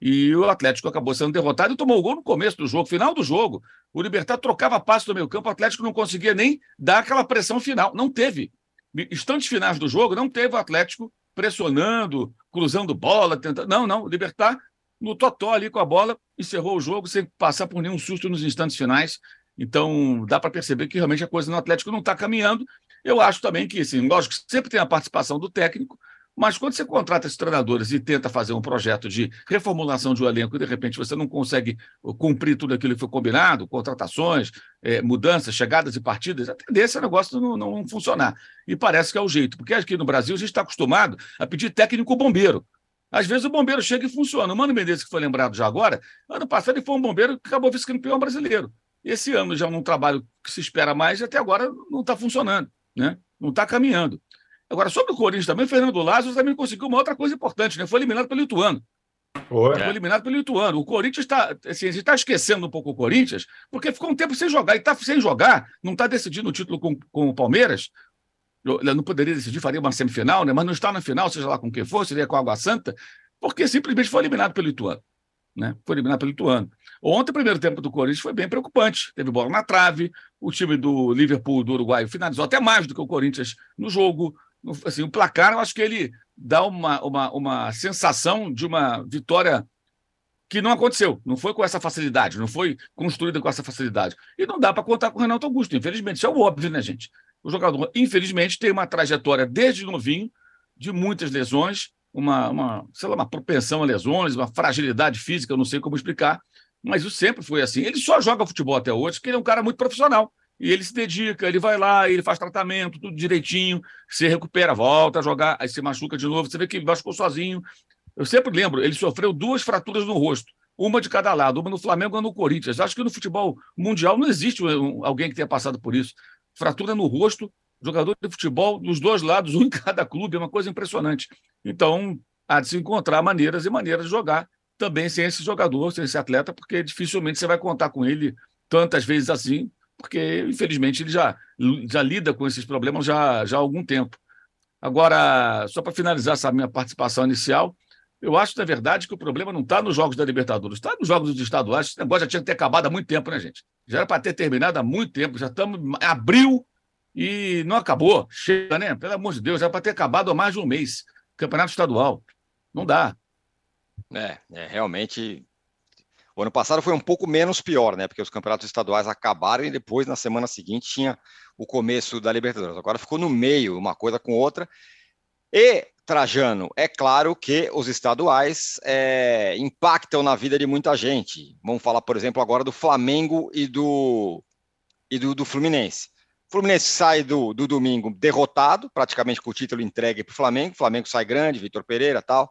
[0.00, 3.14] E o Atlético acabou sendo derrotado e tomou o gol no começo do jogo, final
[3.14, 3.62] do jogo.
[3.92, 7.60] O Libertar trocava passe no meio campo, o Atlético não conseguia nem dar aquela pressão
[7.60, 7.94] final.
[7.94, 8.50] Não teve.
[9.10, 13.66] Instantes finais do jogo, não teve o Atlético pressionando, cruzando bola, tentando.
[13.66, 14.06] Não, não.
[14.06, 14.58] Libertar
[15.00, 18.44] no totó ali com a bola, encerrou o jogo sem passar por nenhum susto nos
[18.44, 19.18] instantes finais.
[19.56, 22.66] Então, dá para perceber que realmente a coisa no Atlético não está caminhando.
[23.02, 25.98] Eu acho também que, assim, lógico, sempre tem a participação do técnico,
[26.40, 30.26] mas quando você contrata esses treinadores e tenta fazer um projeto de reformulação de um
[30.26, 31.76] elenco e de repente você não consegue
[32.16, 34.50] cumprir tudo aquilo que foi combinado, contratações,
[34.82, 38.34] é, mudanças, chegadas e partidas, a tendência é o negócio não, não funcionar.
[38.66, 41.46] E parece que é o jeito, porque aqui no Brasil a gente está acostumado a
[41.46, 42.66] pedir técnico bombeiro.
[43.12, 44.50] Às vezes o bombeiro chega e funciona.
[44.50, 47.48] O Mano Menezes, que foi lembrado já agora, ano passado ele foi um bombeiro que
[47.48, 48.72] acabou vice-campeão brasileiro.
[49.04, 52.70] Esse ano já num trabalho que se espera mais e até agora não está funcionando,
[52.96, 53.18] né?
[53.38, 54.18] não está caminhando.
[54.70, 57.88] Agora, sobre o Corinthians também, o Fernando Lázaro também conseguiu uma outra coisa importante, né?
[57.88, 58.80] Foi eliminado pelo Lituano.
[59.48, 59.76] Foi.
[59.76, 60.78] Foi eliminado pelo Lituano.
[60.78, 61.56] O Corinthians está.
[61.66, 64.76] Assim, a gente está esquecendo um pouco o Corinthians, porque ficou um tempo sem jogar.
[64.76, 67.90] E está sem jogar, não está decidindo o título com, com o Palmeiras.
[68.64, 70.52] Ele não poderia decidir, faria uma semifinal, né?
[70.52, 72.94] mas não está na final, seja lá com quem for, seria com a Água Santa,
[73.40, 75.02] porque simplesmente foi eliminado pelo Lituano.
[75.56, 75.74] Né?
[75.86, 76.70] Foi eliminado pelo Lituano.
[77.02, 79.12] Ontem, o primeiro tempo do Corinthians foi bem preocupante.
[79.14, 83.00] Teve bola na trave, o time do Liverpool, do Uruguai, finalizou até mais do que
[83.00, 84.36] o Corinthians no jogo
[84.84, 89.66] assim, o placar, eu acho que ele dá uma, uma, uma sensação de uma vitória
[90.48, 94.16] que não aconteceu, não foi com essa facilidade, não foi construída com essa facilidade.
[94.36, 96.16] E não dá para contar com o Renato Augusto, infelizmente.
[96.16, 97.08] Isso é o óbvio, né, gente?
[97.42, 100.30] O jogador, infelizmente, tem uma trajetória desde novinho
[100.76, 105.56] de muitas lesões, uma, uma, sei lá, uma propensão a lesões, uma fragilidade física, eu
[105.56, 106.40] não sei como explicar,
[106.82, 107.82] mas isso sempre foi assim.
[107.82, 110.32] Ele só joga futebol até hoje porque ele é um cara muito profissional.
[110.60, 115.20] E ele se dedica, ele vai lá, ele faz tratamento, tudo direitinho, se recupera, volta
[115.20, 116.50] a jogar, aí se machuca de novo.
[116.50, 117.62] Você vê que machucou sozinho.
[118.14, 121.78] Eu sempre lembro, ele sofreu duas fraturas no rosto, uma de cada lado, uma no
[121.78, 122.78] Flamengo e uma no Corinthians.
[122.78, 124.62] Acho que no futebol mundial não existe
[125.02, 126.12] alguém que tenha passado por isso.
[126.54, 127.50] Fratura no rosto,
[127.82, 131.26] jogador de futebol dos dois lados, um em cada clube, é uma coisa impressionante.
[131.64, 134.46] Então, há de se encontrar maneiras e maneiras de jogar
[134.76, 138.34] também sem esse jogador, sem esse atleta, porque dificilmente você vai contar com ele
[138.68, 141.36] tantas vezes assim porque, infelizmente, ele já,
[141.88, 144.16] já lida com esses problemas já, já há algum tempo.
[144.80, 147.76] Agora, só para finalizar essa minha participação inicial,
[148.20, 151.08] eu acho, na verdade, que o problema não está nos jogos da Libertadores, está nos
[151.08, 151.88] jogos dos estaduais.
[151.88, 153.64] Esse negócio já tinha que ter acabado há muito tempo, né, gente?
[153.86, 156.66] Já era para ter terminado há muito tempo, já estamos em abril
[157.14, 158.26] e não acabou.
[158.30, 158.94] Chega, né?
[158.94, 161.04] Pelo amor de Deus, já era para ter acabado há mais de um mês.
[161.36, 162.22] Campeonato estadual.
[162.72, 163.16] Não dá.
[164.12, 165.44] É, é realmente
[166.40, 168.08] o ano passado foi um pouco menos pior, né?
[168.08, 171.18] Porque os campeonatos estaduais acabaram e depois, na semana seguinte, tinha
[171.54, 172.78] o começo da Libertadores.
[172.78, 174.66] Agora ficou no meio, uma coisa com outra.
[175.52, 181.58] E, Trajano, é claro que os estaduais é, impactam na vida de muita gente.
[181.62, 184.42] Vamos falar, por exemplo, agora do Flamengo e do,
[185.10, 186.08] e do, do Fluminense.
[186.48, 190.72] O Fluminense sai do, do domingo derrotado, praticamente com o título entregue para o Flamengo.
[190.72, 192.50] O Flamengo sai grande, Vitor Pereira tal.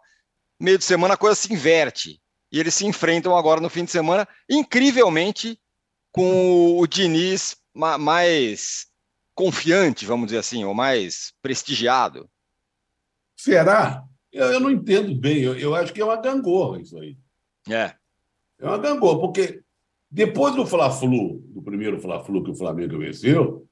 [0.60, 3.92] Meio de semana a coisa se inverte e eles se enfrentam agora no fim de
[3.92, 5.60] semana, incrivelmente
[6.12, 8.88] com o Diniz mais
[9.36, 12.30] confiante, vamos dizer assim, ou mais prestigiado.
[13.38, 14.04] Será?
[14.32, 15.40] Eu, eu não entendo bem.
[15.40, 17.18] Eu, eu, acho que é uma gangorra isso aí.
[17.70, 17.94] É.
[18.60, 19.62] É uma gangorra, porque
[20.12, 23.66] depois do Fla-Flu, do primeiro Fla-Flu que o Flamengo venceu,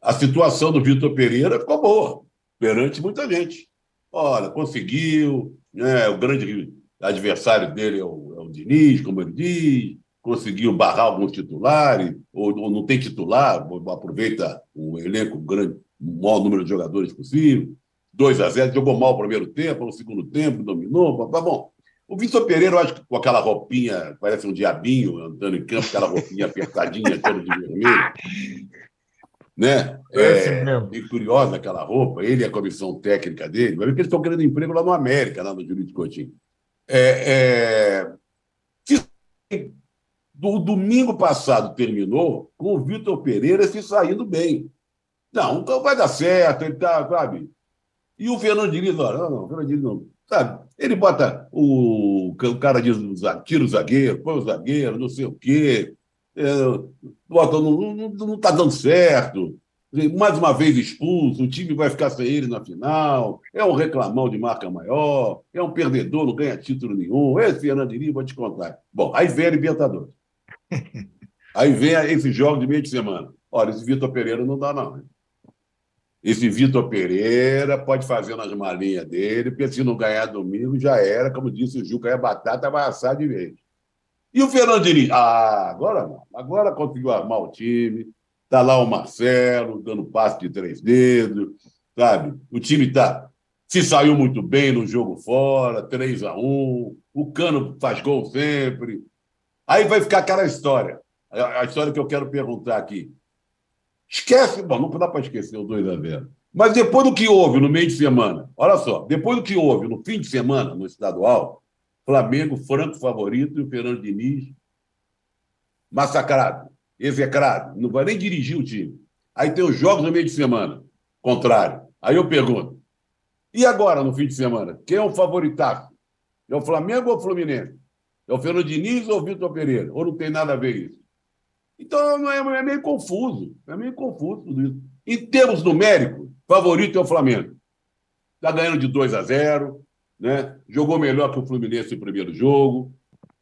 [0.00, 2.24] a situação do Vitor Pereira ficou boa
[2.58, 3.68] perante muita gente.
[4.10, 6.72] Olha, conseguiu, né, o grande
[7.06, 12.56] adversário dele é o, é o Diniz, como ele diz, conseguiu barrar alguns titulares, ou,
[12.58, 17.74] ou não tem titular, aproveita o elenco grande, o maior número de jogadores possível.
[18.12, 21.28] 2 a 0 jogou mal o primeiro tempo, no segundo tempo, dominou.
[21.30, 21.70] Tá bom.
[22.06, 25.86] O Vitor Pereira, eu acho que com aquela roupinha, parece um diabinho andando em campo,
[25.86, 28.12] aquela roupinha apertadinha, toda de vermelho.
[29.56, 30.00] Né?
[30.12, 33.76] É, é curiosa aquela roupa, ele e a comissão técnica dele.
[33.76, 36.32] Vai ver que eles estão querendo emprego lá no América, lá no Júlio de Coutinho.
[36.92, 38.12] É, é,
[38.84, 39.06] se
[40.34, 44.68] do domingo passado terminou com o Vitor Pereira se saindo bem.
[45.32, 47.48] Não, então vai dar certo, ele tá, sabe?
[48.18, 50.06] E o Fernando Diniz, não, não, o Fernando Diniz não.
[50.26, 50.66] Sabe?
[50.76, 52.96] Ele bota o, o cara diz,
[53.44, 55.94] tira o zagueiro, põe o zagueiro, não sei o quê.
[56.34, 56.44] É,
[57.28, 59.59] bota, não, não, não tá dando certo.
[60.16, 63.40] Mais uma vez expulso, o time vai ficar sem ele na final.
[63.52, 67.38] É um reclamão de marca maior, é um perdedor, não ganha título nenhum.
[67.40, 68.78] Esse Fernando Diniz, vou te contar.
[68.92, 70.10] Bom, aí vem a Libertadores.
[71.52, 73.28] Aí vem esse jogo de meio de semana.
[73.50, 75.02] Olha, esse Vitor Pereira não dá, não.
[76.22, 81.28] Esse Vitor Pereira pode fazer nas malinhas dele, porque se não ganhar domingo já era,
[81.28, 83.54] como disse o Juca, é batata, vai assar de vez.
[84.32, 85.10] E o Fernando Diniz?
[85.10, 86.22] Ah, agora não.
[86.34, 88.06] Agora conseguiu armar o time.
[88.50, 91.50] Está lá o Marcelo dando passe de três dedos,
[91.96, 92.36] sabe?
[92.50, 93.30] O time está
[93.68, 99.04] se saiu muito bem no jogo fora, 3 a 1 O Cano faz gol sempre.
[99.64, 100.98] Aí vai ficar aquela história.
[101.30, 103.14] A história que eu quero perguntar aqui.
[104.08, 107.60] Esquece, bom, não dá para esquecer o 2 a 0 Mas depois do que houve
[107.60, 110.86] no meio de semana, olha só, depois do que houve no fim de semana no
[110.86, 111.62] estadual,
[112.04, 114.52] Flamengo franco favorito e o Fernando Diniz
[115.88, 116.69] massacrado,
[117.00, 119.00] execrado, não vai nem dirigir o time.
[119.34, 120.84] Aí tem os jogos no meio de semana,
[121.22, 121.88] contrário.
[122.00, 122.78] Aí eu pergunto,
[123.52, 124.78] e agora no fim de semana?
[124.86, 125.90] Quem é o favoritaço?
[126.48, 127.78] É o Flamengo ou o Fluminense?
[128.28, 129.92] É o Fernando Diniz ou o Vitor Pereira?
[129.92, 131.00] Ou não tem nada a ver isso?
[131.78, 133.56] Então é, é meio confuso.
[133.66, 134.80] É meio confuso tudo isso.
[135.06, 137.56] Em termos numéricos, favorito é o Flamengo.
[138.36, 139.82] Está ganhando de 2 a 0,
[140.18, 140.60] né?
[140.68, 142.94] jogou melhor que o Fluminense no primeiro jogo.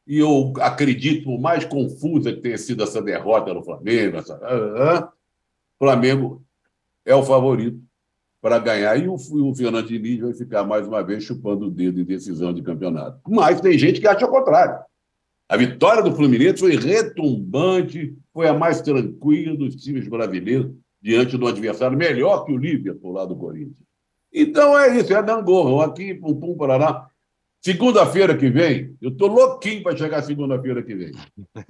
[0.08, 5.12] E eu acredito, por mais confusa que tenha sido essa derrota no Flamengo, essa...
[5.78, 6.42] Flamengo
[7.04, 7.78] é o favorito
[8.40, 8.96] para ganhar.
[8.96, 12.54] E o, o Fernando Diniz vai ficar mais uma vez chupando o dedo em decisão
[12.54, 13.20] de campeonato.
[13.28, 14.82] Mas tem gente que acha o contrário.
[15.46, 21.46] A vitória do Fluminense foi retumbante, foi a mais tranquila dos times brasileiros diante do
[21.46, 23.86] adversário melhor que o Liverpool lá do Corinthians.
[24.32, 27.08] Então é isso, é Dangorro, aqui, pum, pum, parará.
[27.60, 31.12] Segunda-feira que vem, eu estou louquinho para chegar segunda-feira que vem,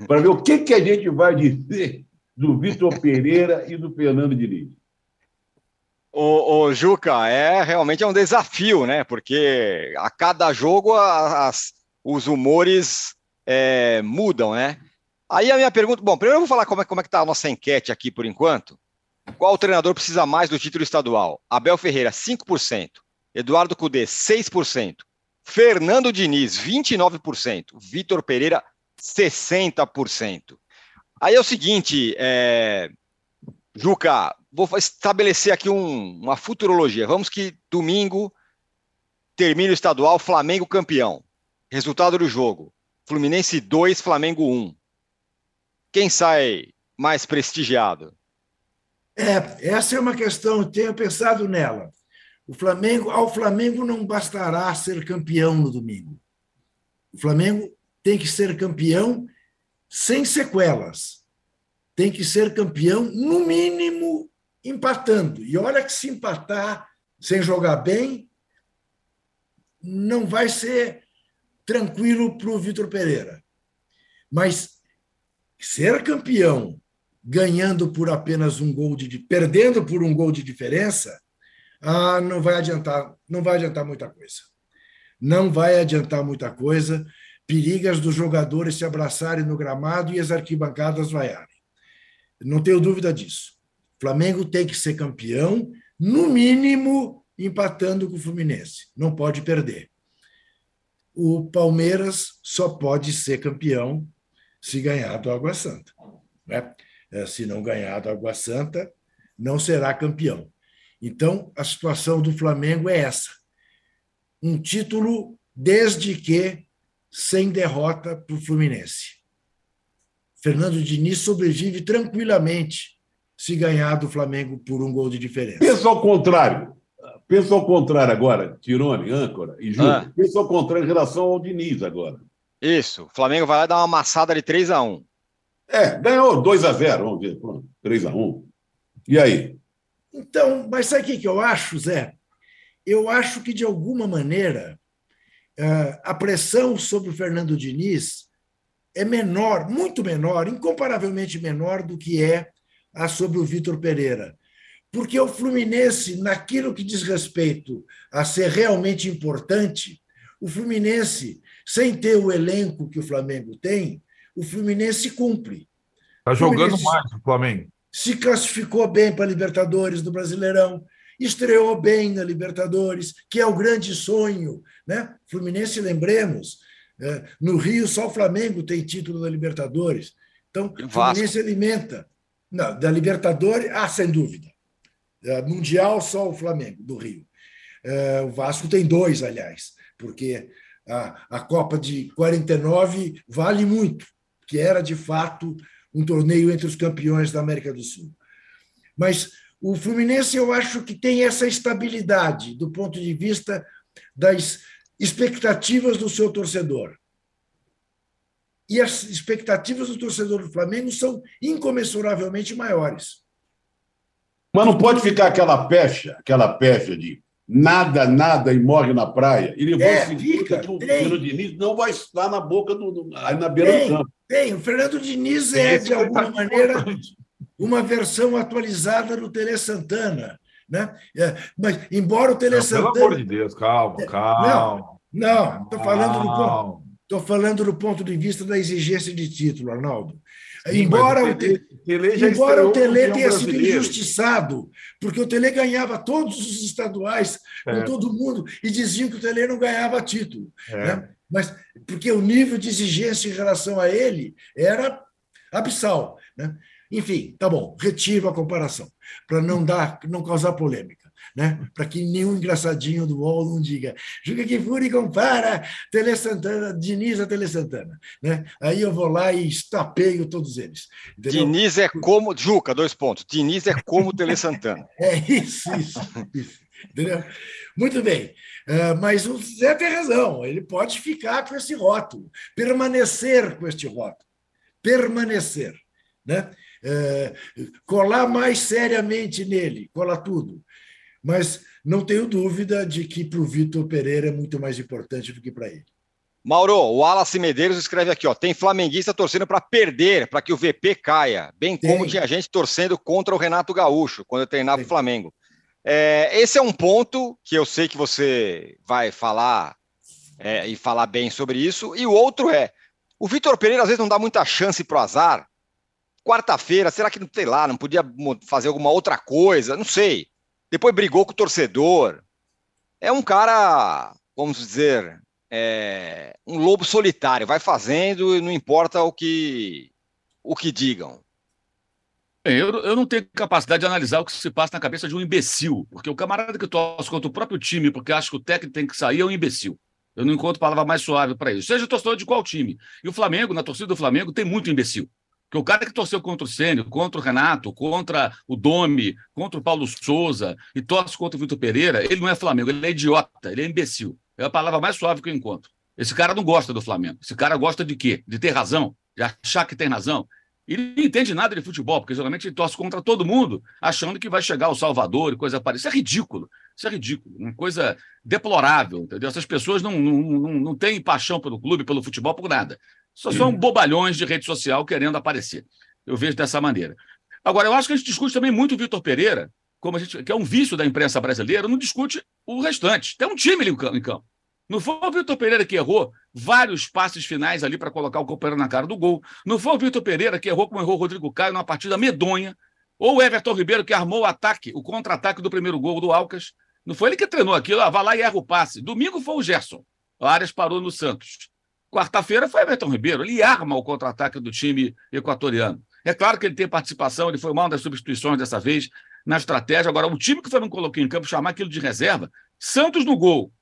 [0.07, 2.05] para ver o que, que a gente vai dizer
[2.37, 4.69] do Vitor Pereira e do Fernando Diniz.
[6.13, 9.05] O, o, Juca, é realmente é um desafio, né?
[9.05, 11.73] Porque a cada jogo as,
[12.05, 13.15] os humores
[13.47, 14.79] é, mudam, né?
[15.29, 17.21] Aí a minha pergunta, bom, primeiro eu vou falar como é, como é que tá
[17.21, 18.79] a nossa enquete aqui por enquanto.
[19.37, 21.41] Qual treinador precisa mais do título estadual?
[21.51, 22.91] Abel Ferreira, 5%.
[23.35, 24.97] Eduardo Cudê, 6%.
[25.49, 27.71] Fernando Diniz, 29%.
[27.81, 28.63] Vitor Pereira,
[29.01, 30.59] 60%.
[31.19, 32.91] Aí é o seguinte, é...
[33.75, 37.07] Juca, vou estabelecer aqui um, uma futurologia.
[37.07, 38.31] Vamos que domingo
[39.35, 41.25] termina o estadual, Flamengo campeão.
[41.73, 42.71] Resultado do jogo:
[43.07, 44.77] Fluminense 2, Flamengo 1.
[45.91, 48.15] Quem sai mais prestigiado?
[49.17, 51.91] É, essa é uma questão, tenho pensado nela.
[52.49, 56.19] O Flamengo, ao Flamengo não bastará ser campeão no domingo.
[57.13, 57.71] O Flamengo
[58.03, 59.27] tem que ser campeão
[59.87, 61.27] sem sequelas.
[61.95, 64.31] Tem que ser campeão, no mínimo,
[64.65, 65.45] empatando.
[65.45, 66.89] E olha que se empatar
[67.21, 68.31] sem jogar bem,
[69.83, 71.03] não vai ser
[71.67, 73.45] tranquilo para o Vitor Pereira.
[74.33, 74.79] Mas
[75.61, 76.81] ser campeão
[77.23, 81.21] ganhando por apenas um gol de perdendo por um gol de diferença,
[81.81, 84.37] ah, não vai adiantar, não vai adiantar muita coisa.
[85.21, 87.05] Não vai adiantar muita coisa.
[87.47, 91.49] Perigas dos jogadores se abraçarem no gramado e as arquibancadas vaiarem.
[92.41, 93.53] Não tenho dúvida disso.
[94.01, 98.87] Flamengo tem que ser campeão, no mínimo empatando com o Fluminense.
[98.97, 99.91] Não pode perder
[101.21, 104.07] o Palmeiras só pode ser campeão
[104.63, 105.93] se ganhar do Água Santa.
[106.47, 106.73] Né?
[107.11, 108.89] É, se não ganhar do Água Santa,
[109.37, 110.49] não será campeão.
[111.01, 113.31] Então, a situação do Flamengo é essa:
[114.43, 116.67] um título, desde que
[117.11, 119.19] sem derrota para o Fluminense.
[120.43, 122.99] Fernando Diniz sobrevive tranquilamente
[123.37, 125.59] se ganhar do Flamengo por um gol de diferença.
[125.61, 126.77] Pensa ao contrário.
[127.27, 129.91] Pensa ao contrário agora, Tirone, âncora e Júlio.
[129.91, 130.11] Ah.
[130.17, 132.19] Pensa ao contrário em relação ao Diniz agora.
[132.61, 133.05] Isso.
[133.05, 135.05] O Flamengo vai lá dar uma amassada de 3 a 1
[135.69, 137.39] É, ganhou 2 a 0 vamos ver.
[137.39, 138.49] Pronto, 3 a 1
[139.07, 139.59] E aí?
[140.13, 142.15] Então, mas sabe o que eu acho, Zé?
[142.85, 144.79] Eu acho que, de alguma maneira,
[145.59, 148.29] eh, a pressão sobre o Fernando Diniz
[148.95, 152.49] é menor, muito menor, incomparavelmente menor do que é
[152.95, 154.39] a sobre o Vitor Pereira
[154.91, 160.01] porque o Fluminense, naquilo que diz respeito a ser realmente importante,
[160.41, 164.03] o Fluminense, sem ter o elenco que o Flamengo tem,
[164.35, 165.69] o Fluminense cumpre.
[166.19, 167.69] Está jogando Fluminense mais o Flamengo.
[167.93, 170.85] Se classificou bem para a Libertadores do Brasileirão,
[171.19, 174.63] estreou bem na Libertadores, que é o grande sonho.
[174.87, 175.15] Né?
[175.27, 176.59] Fluminense, lembremos,
[177.01, 180.13] é, no Rio só o Flamengo tem título da Libertadores.
[180.51, 182.09] Então, o Fluminense alimenta.
[182.51, 184.49] Não, da Libertadores, ah, sem dúvida.
[185.47, 187.27] Mundial, só o Flamengo, do Rio.
[187.85, 190.49] É, o Vasco tem dois, aliás, porque
[190.89, 194.07] a, a Copa de 49 vale muito,
[194.47, 195.57] que era, de fato,
[195.95, 198.13] um torneio entre os campeões da América do Sul.
[198.97, 203.67] Mas o Fluminense, eu acho que tem essa estabilidade do ponto de vista
[204.15, 204.61] das
[204.99, 206.97] expectativas do seu torcedor.
[208.69, 213.23] E as expectativas do torcedor do Flamengo são incomensuravelmente maiores.
[214.55, 219.55] Mas não pode ficar aquela pecha, aquela pecha de nada, nada e morre na praia.
[219.57, 223.37] E levou é, fica, que o Fernando Diniz não vai estar na boca do, aí
[223.37, 224.11] na beira tem, do campo.
[224.29, 226.85] Tem, o Fernando Diniz é, de alguma maneira,
[227.59, 230.39] uma versão atualizada do Tele Santana.
[230.69, 230.95] Né?
[231.17, 232.93] É, mas, embora o Tele não, Santana.
[232.93, 234.99] Pelo amor de Deus, calma, é, calma.
[235.11, 239.71] Não, estou falando, do ponto, tô falando do ponto de vista da exigência de título,
[239.71, 240.15] Arnaldo.
[240.67, 241.37] Sim, embora o,
[241.89, 244.71] Tele, embora o Tele tenha sido injustiçado,
[245.01, 247.73] porque o Tele ganhava todos os estaduais é.
[247.75, 250.53] com todo mundo e diziam que o Tele não ganhava título.
[250.69, 250.77] É.
[250.77, 251.09] Né?
[251.31, 251.55] Mas
[251.87, 255.03] porque o nível de exigência em relação a ele era
[255.51, 256.19] abissal.
[256.37, 256.55] Né?
[256.93, 258.87] Enfim, tá bom, retiro a comparação,
[259.27, 261.08] para não dar, não causar polêmica
[261.39, 261.69] né?
[261.73, 267.27] para que nenhum engraçadinho do UOL não diga Juca Kifuri compara Tele Santana, Diniz a
[267.27, 267.97] Tele Santana.
[268.21, 268.45] Né?
[268.61, 270.89] Aí eu vou lá e estapeio todos eles.
[271.17, 271.47] Entendeu?
[271.47, 272.37] Diniz é como.
[272.37, 273.25] Juca, dois pontos.
[273.25, 274.85] Diniz é como Tele Santana.
[274.99, 276.01] é isso, isso.
[276.35, 276.59] isso
[276.91, 277.23] entendeu?
[277.77, 278.35] Muito bem.
[278.69, 283.87] Uh, mas o Zé tem razão, ele pode ficar com esse rótulo, permanecer com este
[283.87, 284.29] rótulo.
[284.83, 285.75] Permanecer.
[286.27, 286.51] Né?
[286.85, 290.65] Uh, colar mais seriamente nele, colar tudo
[291.23, 295.41] mas não tenho dúvida de que para o Vitor Pereira é muito mais importante do
[295.41, 295.85] que para ele.
[296.45, 300.57] Mauro, o Wallace Medeiros escreve aqui, ó, tem flamenguista torcendo para perder, para que o
[300.57, 301.91] VP caia, bem tem.
[301.91, 305.35] como tinha gente torcendo contra o Renato Gaúcho, quando eu treinava o Flamengo.
[305.85, 309.77] É, esse é um ponto que eu sei que você vai falar
[310.39, 312.73] é, e falar bem sobre isso, e o outro é,
[313.19, 315.49] o Vitor Pereira às vezes não dá muita chance para o azar.
[316.25, 318.03] Quarta-feira, será que, sei lá, não podia
[318.47, 319.77] fazer alguma outra coisa?
[319.77, 320.29] Não sei
[320.71, 322.23] depois brigou com o torcedor.
[323.01, 329.13] É um cara, vamos dizer, é, um lobo solitário, vai fazendo e não importa o
[329.13, 329.91] que,
[330.43, 331.21] o que digam.
[332.45, 335.21] Eu, eu não tenho capacidade de analisar o que se passa na cabeça de um
[335.21, 338.73] imbecil, porque o camarada que torce contra o próprio time, porque acha que o técnico
[338.73, 339.79] tem que sair, é um imbecil.
[340.17, 341.69] Eu não encontro palavra mais suave para isso.
[341.69, 342.77] Seja torcedor de qual time.
[343.05, 345.09] E o Flamengo, na torcida do Flamengo, tem muito imbecil.
[345.49, 349.59] Porque o cara que torceu contra o Sênio, contra o Renato, contra o Domi, contra
[349.59, 352.91] o Paulo Souza e torce contra o Vitor Pereira, ele não é Flamengo, ele é
[352.91, 354.19] idiota, ele é imbecil.
[354.37, 355.71] É a palavra mais suave que eu encontro.
[355.97, 357.19] Esse cara não gosta do Flamengo.
[357.21, 358.23] Esse cara gosta de quê?
[358.29, 360.29] De ter razão, de achar que tem razão.
[360.67, 364.29] Ele não entende nada de futebol, porque geralmente ele torce contra todo mundo, achando que
[364.29, 365.89] vai chegar o Salvador e coisa parecida.
[365.89, 366.51] Isso é ridículo.
[366.77, 367.35] Isso é ridículo.
[367.39, 369.31] Uma coisa deplorável, entendeu?
[369.31, 372.79] Essas pessoas não, não, não, não têm paixão pelo clube, pelo futebol, por nada.
[373.19, 375.67] Só são bobalhões de rede social querendo aparecer.
[376.07, 376.95] Eu vejo dessa maneira.
[377.45, 379.51] Agora, eu acho que a gente discute também muito o Vitor Pereira,
[379.81, 383.17] como a gente, que é um vício da imprensa brasileira, não discute o restante.
[383.19, 384.25] Tem um time ali em campo.
[384.69, 388.57] Não foi o Vitor Pereira que errou vários passes finais ali para colocar o companheiro
[388.57, 389.21] na cara do gol.
[389.45, 392.57] Não foi o Vitor Pereira que errou como errou o Rodrigo Caio numa partida medonha.
[392.99, 396.53] Ou o Everton Ribeiro que armou o ataque, o contra-ataque do primeiro gol do Alcas.
[396.87, 398.81] Não foi ele que treinou aquilo, ah, vai lá e erra o passe.
[398.81, 399.85] Domingo foi o Gerson.
[400.21, 401.49] O Arias parou no Santos.
[401.91, 403.25] Quarta-feira foi Everton Ribeiro.
[403.25, 405.83] Ele arma o contra-ataque do time equatoriano.
[406.05, 408.89] É claro que ele tem participação, ele foi mal das substituições dessa vez
[409.25, 409.89] na estratégia.
[409.89, 413.17] Agora, o time que foi não colocou em campo, chamar aquilo de reserva, Santos no
[413.17, 413.53] gol.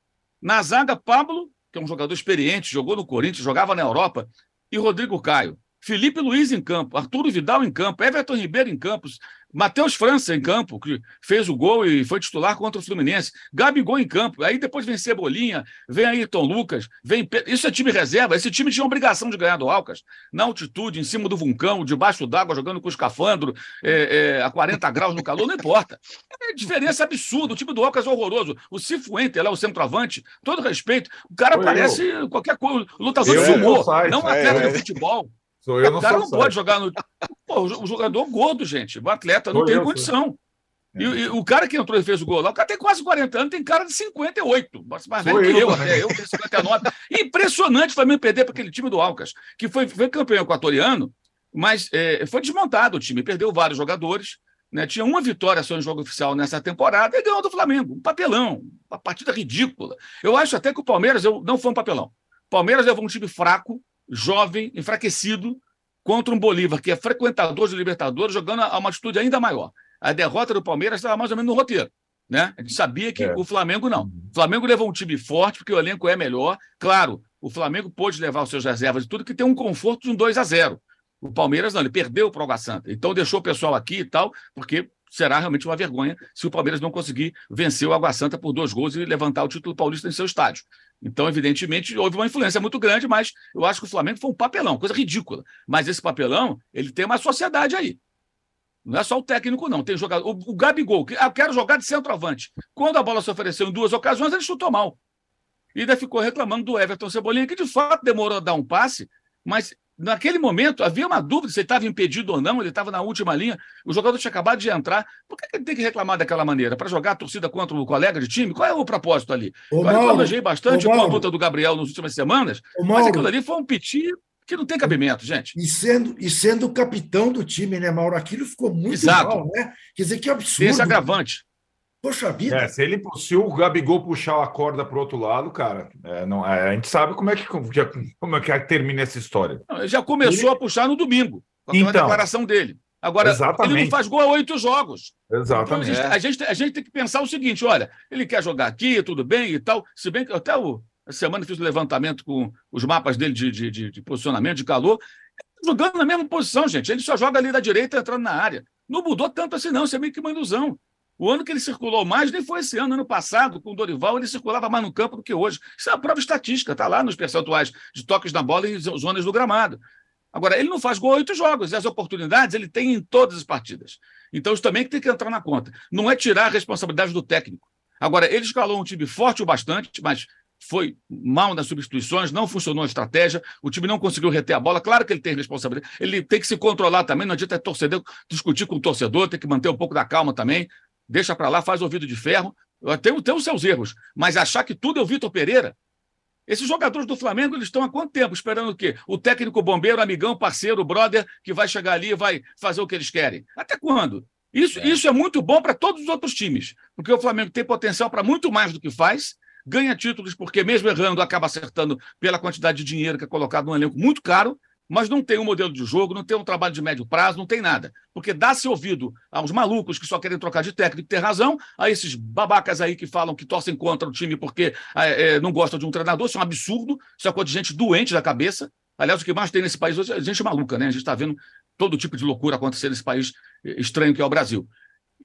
[0.40, 4.28] Na zaga, Pablo, que é um jogador experiente, jogou no Corinthians, jogava na Europa,
[4.70, 5.58] e Rodrigo Caio.
[5.80, 9.18] Felipe Luiz em campo, Arturo Vidal em campo, Everton Ribeiro em campos,
[9.52, 13.32] Matheus França em campo, que fez o gol e foi titular contra o Fluminense.
[13.52, 14.42] Gabigol em campo.
[14.42, 17.28] Aí depois vem Cebolinha, vem Ayrton Lucas, vem.
[17.46, 18.36] Isso é time reserva.
[18.36, 20.02] Esse time tinha obrigação de ganhar do Alcas.
[20.32, 24.90] Na altitude, em cima do vulcão, debaixo d'água, jogando com escafandro, é, é, a 40
[24.90, 25.98] graus no calor, não importa.
[26.42, 27.54] É diferença absurda.
[27.54, 28.54] O time do Alcas é horroroso.
[28.70, 31.10] O Cifuente, lá, o centroavante, todo respeito.
[31.30, 32.28] O cara Foi parece eu.
[32.28, 35.30] qualquer coisa, lutador eu, de sumô, não atleta é, de futebol.
[35.66, 36.92] Sou eu, não o cara não pode jogar no.
[37.44, 39.00] Pô, o jogador gordo, gente.
[39.00, 40.38] O atleta não Sou tem eu, condição.
[40.94, 43.02] E, e, o cara que entrou e fez o gol lá, o cara tem quase
[43.02, 44.84] 40 anos, tem cara de 58.
[45.08, 46.88] Mais velho que eu, até eu tenho 59.
[47.10, 51.12] Impressionante o Flamengo perder para aquele time do Alcas, que foi, foi campeão equatoriano,
[51.52, 54.38] mas é, foi desmontado o time, perdeu vários jogadores.
[54.70, 54.86] Né?
[54.86, 57.94] Tinha uma vitória só em jogo oficial nessa temporada e ganhou do Flamengo.
[57.94, 59.96] Um papelão, uma partida ridícula.
[60.22, 62.06] Eu acho até que o Palmeiras eu, não foi um papelão.
[62.46, 65.58] O Palmeiras levou um time fraco, jovem, enfraquecido,
[66.02, 70.12] contra um Bolívar que é frequentador de Libertadores, jogando a uma atitude ainda maior a
[70.12, 71.90] derrota do Palmeiras estava mais ou menos no roteiro.
[72.28, 72.52] Né?
[72.56, 73.34] A gente sabia que é.
[73.36, 74.06] o Flamengo não.
[74.06, 76.56] O Flamengo levou um time forte, porque o elenco é melhor.
[76.78, 80.10] Claro, o Flamengo pôde levar os seus reservas e tudo, que tem um conforto de
[80.10, 80.80] um 2 a 0
[81.20, 82.90] O Palmeiras não, ele perdeu para o Água Santa.
[82.90, 86.78] Então deixou o pessoal aqui e tal, porque será realmente uma vergonha se o Palmeiras
[86.78, 90.12] não conseguir vencer o Água Santa por dois gols e levantar o título paulista em
[90.12, 90.62] seu estádio.
[91.02, 94.34] Então, evidentemente, houve uma influência muito grande, mas eu acho que o Flamengo foi um
[94.34, 95.42] papelão, coisa ridícula.
[95.66, 97.98] Mas esse papelão, ele tem uma sociedade aí.
[98.84, 99.82] Não é só o técnico, não.
[99.82, 100.28] Tem jogador.
[100.28, 102.52] O, o Gabigol, que, eu quero jogar de centroavante.
[102.74, 104.98] Quando a bola se ofereceu em duas ocasiões, ele chutou mal.
[105.74, 109.08] E ainda ficou reclamando do Everton Cebolinha, que de fato demorou a dar um passe,
[109.44, 113.00] mas naquele momento havia uma dúvida se ele estava impedido ou não, ele estava na
[113.00, 115.06] última linha, o jogador tinha acabado de entrar.
[115.28, 116.76] Por que ele tem que reclamar daquela maneira?
[116.76, 118.52] Para jogar a torcida contra o colega de time?
[118.52, 119.52] Qual é o propósito ali?
[119.70, 123.26] Ô, Mauro, eu elogiei bastante a conduta do Gabriel nas últimas semanas, ô, mas aquilo
[123.26, 124.10] ali foi um piti
[124.46, 125.52] que não tem cabimento, gente.
[125.56, 128.16] E sendo, e sendo o capitão do time, né, Mauro?
[128.16, 129.36] Aquilo ficou muito Exato.
[129.36, 129.72] mal, né?
[129.94, 130.58] Quer dizer, que absurdo.
[130.58, 131.44] Tem esse agravante.
[132.06, 132.56] Poxa vida.
[132.56, 136.24] É, se, ele, se o Gabigol puxar a corda para o outro lado, cara, é,
[136.24, 137.44] não, é, a gente sabe como é que,
[138.20, 139.60] como é que termina essa história.
[139.68, 140.50] Não, já começou ele...
[140.50, 142.78] a puxar no domingo, com então, a declaração dele.
[143.02, 143.74] Agora, exatamente.
[143.74, 145.14] ele não faz gol há oito jogos.
[145.32, 145.90] Exatamente.
[145.90, 148.40] Então, a, gente, a, gente, a gente tem que pensar o seguinte: olha, ele quer
[148.40, 149.84] jogar aqui, tudo bem e tal.
[149.96, 153.50] Se bem que até o, essa semana fiz um levantamento com os mapas dele de,
[153.50, 154.98] de, de, de posicionamento, de calor.
[155.64, 156.92] Jogando na mesma posição, gente.
[156.92, 158.64] Ele só joga ali da direita entrando na área.
[158.88, 159.84] Não mudou tanto assim, não.
[159.84, 160.78] Isso é meio que uma ilusão.
[161.18, 162.94] O ano que ele circulou mais nem foi esse ano.
[162.94, 165.58] Ano passado, com o Dorival, ele circulava mais no campo do que hoje.
[165.78, 169.24] Isso é uma prova estatística, está lá nos percentuais de toques na bola e zonas
[169.24, 169.80] do gramado.
[170.32, 173.44] Agora, ele não faz gol oito jogos, e as oportunidades ele tem em todas as
[173.44, 173.98] partidas.
[174.30, 175.72] Então, isso também tem que entrar na conta.
[175.90, 177.66] Não é tirar a responsabilidade do técnico.
[177.98, 180.26] Agora, ele escalou um time forte o bastante, mas
[180.58, 184.80] foi mal nas substituições, não funcionou a estratégia, o time não conseguiu reter a bola.
[184.80, 188.66] Claro que ele tem responsabilidade, ele tem que se controlar também, não adianta torcedor, discutir
[188.66, 190.68] com o torcedor, tem que manter um pouco da calma também.
[191.08, 192.54] Deixa para lá, faz ouvido de ferro.
[193.00, 195.76] Tem, tem os seus erros, mas achar que tudo é o Vitor Pereira.
[196.46, 198.96] Esses jogadores do Flamengo, eles estão há quanto tempo esperando o quê?
[199.08, 202.94] O técnico bombeiro, amigão, parceiro, brother, que vai chegar ali e vai fazer o que
[202.94, 203.44] eles querem.
[203.56, 204.24] Até quando?
[204.52, 207.64] Isso é, isso é muito bom para todos os outros times, porque o Flamengo tem
[207.64, 209.36] potencial para muito mais do que faz
[209.66, 213.74] ganha títulos porque, mesmo errando, acaba acertando pela quantidade de dinheiro que é colocado num
[213.74, 216.82] elenco muito caro, mas não tem um modelo de jogo, não tem um trabalho de
[216.82, 217.92] médio prazo, não tem nada.
[218.14, 222.14] Porque dá-se ouvido aos malucos que só querem trocar de técnico ter razão, a esses
[222.14, 225.86] babacas aí que falam que torcem contra o time porque é, é, não gostam de
[225.86, 228.70] um treinador, isso é um absurdo, isso é coisa de gente doente da cabeça.
[228.98, 230.86] Aliás, o que mais tem nesse país hoje é gente maluca, né?
[230.86, 231.36] A gente está vendo
[231.76, 233.32] todo tipo de loucura acontecer nesse país
[233.62, 234.66] estranho que é o Brasil.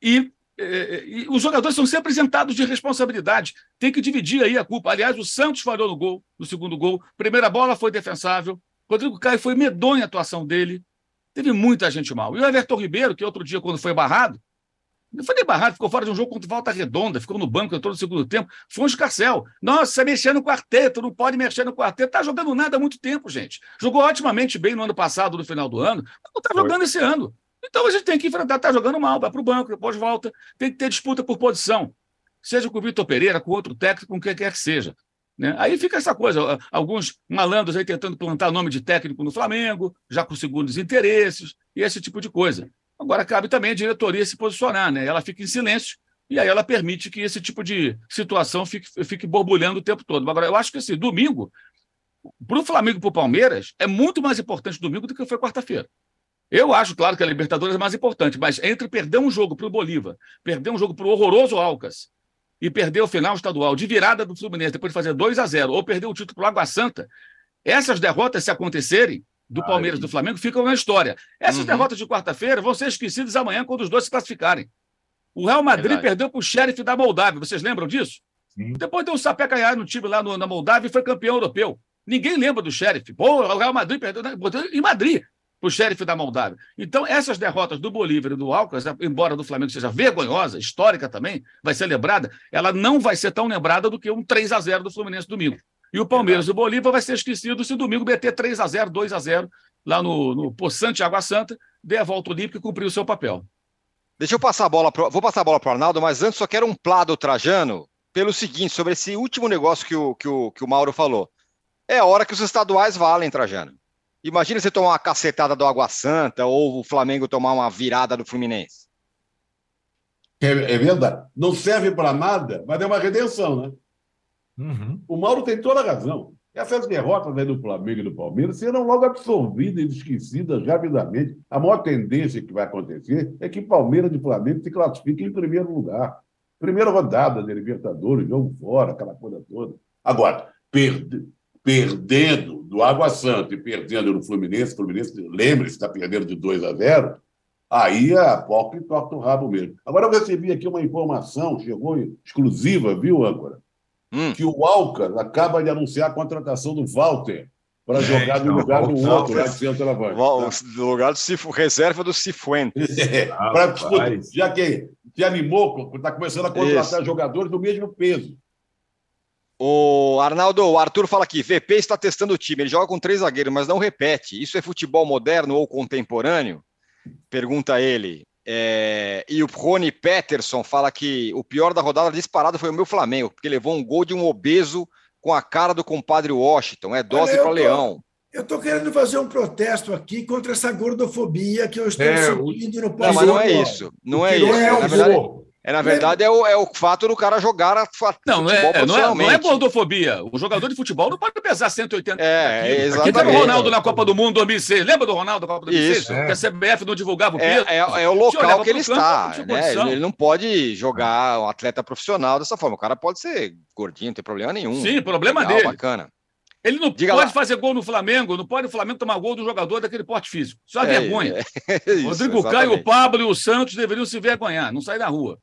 [0.02, 3.54] E é, é, os jogadores são sempre isentados de responsabilidade.
[3.80, 4.92] Tem que dividir aí a culpa.
[4.92, 7.02] Aliás, o Santos falhou no gol, no segundo gol.
[7.18, 8.62] Primeira bola foi defensável.
[8.92, 10.84] Rodrigo Caio foi medonha a atuação dele.
[11.34, 12.36] Teve muita gente mal.
[12.36, 14.40] E o Everton Ribeiro, que outro dia, quando foi barrado,
[15.12, 17.78] não foi nem barrado, ficou fora de um jogo contra Volta Redonda, ficou no banco
[17.80, 18.50] todo o segundo tempo.
[18.70, 19.46] Foi um escarcel.
[19.62, 22.12] Nossa, mexer no quarteto, não pode mexer no quarteto.
[22.12, 23.60] Tá jogando nada há muito tempo, gente.
[23.80, 26.98] Jogou otimamente bem no ano passado, no final do ano, mas não tá jogando esse
[26.98, 27.34] ano.
[27.64, 30.32] Então a gente tem que enfrentar, tá jogando mal, vai para o banco, depois volta.
[30.58, 31.94] Tem que ter disputa por posição.
[32.42, 34.96] Seja com o Vitor Pereira, com outro técnico, com quem quer que seja.
[35.42, 35.56] Né?
[35.58, 40.24] Aí fica essa coisa, alguns malandros aí tentando plantar nome de técnico no Flamengo, já
[40.24, 42.70] com segundos interesses, e esse tipo de coisa.
[43.00, 45.04] Agora cabe também a diretoria se posicionar, né?
[45.04, 45.98] Ela fica em silêncio
[46.30, 50.30] e aí ela permite que esse tipo de situação fique, fique borbulhando o tempo todo.
[50.30, 51.52] Agora, eu acho que assim, domingo,
[52.48, 55.40] para o Flamengo e para o Palmeiras, é muito mais importante domingo do que foi
[55.40, 55.90] quarta-feira.
[56.52, 59.66] Eu acho, claro, que a Libertadores é mais importante, mas entre perder um jogo para
[59.66, 62.12] o Bolívar, perder um jogo para o horroroso Alcas
[62.62, 65.74] e perder o final estadual de virada do Fluminense, depois de fazer 2 a 0
[65.74, 67.08] ou perder o título para o Água Santa,
[67.66, 71.18] essas derrotas, se acontecerem, do Palmeiras e do Flamengo, ficam na história.
[71.38, 71.66] Essas uhum.
[71.66, 74.70] derrotas de quarta-feira vão ser esquecidas amanhã quando os dois se classificarem.
[75.36, 76.08] O Real Madrid Verdade.
[76.08, 78.22] perdeu para o Sheriff da Moldávia, vocês lembram disso?
[78.48, 78.74] Sim.
[78.74, 81.78] Depois deu um sapé canhar no time lá no, na Moldávia e foi campeão europeu.
[82.08, 83.14] Ninguém lembra do Sheriff.
[83.14, 84.24] Pô, o Real Madrid perdeu
[84.72, 85.22] em Madrid
[85.62, 86.58] para o xerife da Moldávia.
[86.76, 91.44] Então, essas derrotas do Bolívar e do Alcas, embora do Flamengo seja vergonhosa, histórica também,
[91.64, 94.84] vai ser lembrada, ela não vai ser tão lembrada do que um 3 a 0
[94.84, 95.58] do Fluminense domingo.
[95.94, 98.90] E o Palmeiras e o Bolívar vai ser esquecido se domingo meter 3 a 0
[98.90, 99.50] 2 a 0
[99.86, 103.46] lá no, no Poçante Água Santa, dê a volta olímpica e cumprir o seu papel.
[104.18, 106.38] Deixa eu passar a bola pro, vou passar a bola para o Arnaldo, mas antes
[106.38, 110.28] só quero um plá do Trajano pelo seguinte, sobre esse último negócio que o, que
[110.28, 111.30] o, que o Mauro falou.
[111.88, 113.74] É hora que os estaduais valem, Trajano.
[114.24, 118.26] Imagina você tomar uma cacetada do Água Santa ou o Flamengo tomar uma virada do
[118.26, 118.88] Fluminense.
[120.40, 121.28] É, é verdade.
[121.36, 123.72] Não serve para nada, mas é uma redenção, né?
[124.58, 125.02] Uhum.
[125.08, 126.34] O Mauro tem toda a razão.
[126.54, 131.38] Essas derrotas aí do Flamengo e do Palmeiras serão logo absorvidas e esquecidas rapidamente.
[131.50, 135.74] A maior tendência que vai acontecer é que Palmeiras e Flamengo se classifiquem em primeiro
[135.74, 136.20] lugar.
[136.60, 139.76] Primeira rodada da Libertadores, jogo fora, aquela coisa toda.
[140.04, 141.26] Agora, perde,
[141.64, 146.74] perdendo do Água Santa e perdendo no Fluminense, Fluminense, lembre-se, está perdendo de 2 a
[146.74, 147.16] 0,
[147.70, 149.76] aí a POC toca o rabo mesmo.
[149.86, 153.60] Agora eu recebi aqui uma informação, chegou exclusiva, viu, Âncora?
[154.14, 154.34] Hum.
[154.34, 157.50] Que o Alcas acaba de anunciar a contratação do Walter
[157.86, 160.66] para jogar no então, lugar do outro, lá de centroavante.
[160.76, 162.98] No lugar do Cif, reserva do Cifuentes.
[163.00, 163.74] É, pra,
[164.34, 167.06] já que te animou, está começando a contratar Isso.
[167.06, 168.38] jogadores do mesmo peso.
[169.64, 172.64] O Arnaldo, o Arthur fala aqui: VP está testando o time.
[172.64, 174.42] Ele joga com três zagueiros, mas não repete.
[174.42, 176.64] Isso é futebol moderno ou contemporâneo?
[177.30, 178.24] Pergunta ele.
[178.44, 179.24] É...
[179.30, 183.30] E o Rony Peterson fala que o pior da rodada disparado foi o meu Flamengo,
[183.30, 184.88] porque levou um gol de um obeso
[185.22, 186.96] com a cara do compadre Washington.
[186.96, 188.00] É dose para Leão.
[188.34, 192.82] Eu estou querendo fazer um protesto aqui contra essa gordofobia que eu estou é, sentindo
[192.82, 193.14] no país.
[193.14, 193.94] Não, mas não é isso.
[194.04, 194.54] Não é isso.
[194.56, 197.88] É, na verdade, é, na verdade, é o, é o fato do cara jogar a
[198.26, 200.24] não, não é, não, é, não é gordofobia.
[200.32, 202.98] O jogador de futebol não pode pesar 180 é, quilos.
[202.98, 204.84] Aqui teve o Ronaldo na Copa do Mundo 2006.
[204.84, 205.98] Lembra do Ronaldo na Copa do 2006?
[205.98, 206.26] Isso, é.
[206.26, 207.66] Que a CBF não divulgava o peso.
[207.68, 209.36] É, é, é o local que ele está.
[209.46, 209.74] Né?
[209.92, 212.76] Ele não pode jogar um atleta profissional dessa forma.
[212.76, 214.82] O cara pode ser gordinho, não tem problema nenhum.
[214.82, 215.68] Sim, problema Legal, dele.
[215.68, 216.10] Bacana.
[216.64, 217.32] Ele não Diga pode lá.
[217.32, 220.60] fazer gol no Flamengo, não pode o Flamengo tomar gol do jogador daquele porte físico.
[220.66, 221.44] Só é, vergonha.
[221.68, 222.52] É, é isso, Rodrigo exatamente.
[222.52, 225.40] Caio, o Pablo e o Santos deveriam se vergonhar, não sair na rua.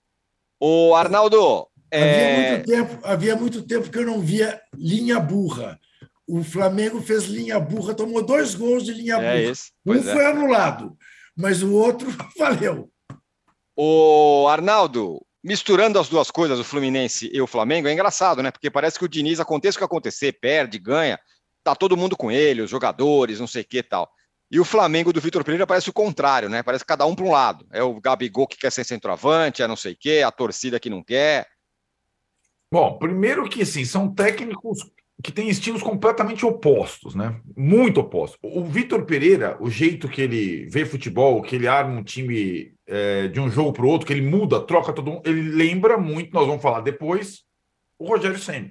[0.60, 1.66] O Arnaldo.
[1.90, 2.02] É...
[2.02, 5.78] Havia, muito tempo, havia muito tempo que eu não via linha burra.
[6.26, 9.52] O Flamengo fez linha burra, tomou dois gols de linha é burra.
[9.86, 10.02] um é.
[10.02, 10.96] foi anulado,
[11.34, 12.90] mas o outro valeu.
[13.74, 18.50] O Arnaldo, misturando as duas coisas, o Fluminense e o Flamengo, é engraçado, né?
[18.50, 21.18] Porque parece que o Diniz, aconteça o que acontecer, perde, ganha,
[21.64, 24.10] tá todo mundo com ele, os jogadores, não sei o que tal.
[24.50, 26.62] E o Flamengo do Vitor Pereira parece o contrário, né?
[26.62, 27.66] Parece cada um para um lado.
[27.70, 30.88] É o Gabigol que quer ser centroavante, é não sei o quê, a torcida que
[30.88, 31.46] não quer.
[32.72, 34.90] Bom, primeiro que assim, são técnicos
[35.22, 37.40] que têm estilos completamente opostos, né?
[37.56, 38.38] Muito opostos.
[38.42, 43.26] O Vitor Pereira, o jeito que ele vê futebol, que ele arma um time é,
[43.28, 46.32] de um jogo para o outro, que ele muda, troca todo mundo, ele lembra muito,
[46.32, 47.42] nós vamos falar depois,
[47.98, 48.70] o Rogério Senna.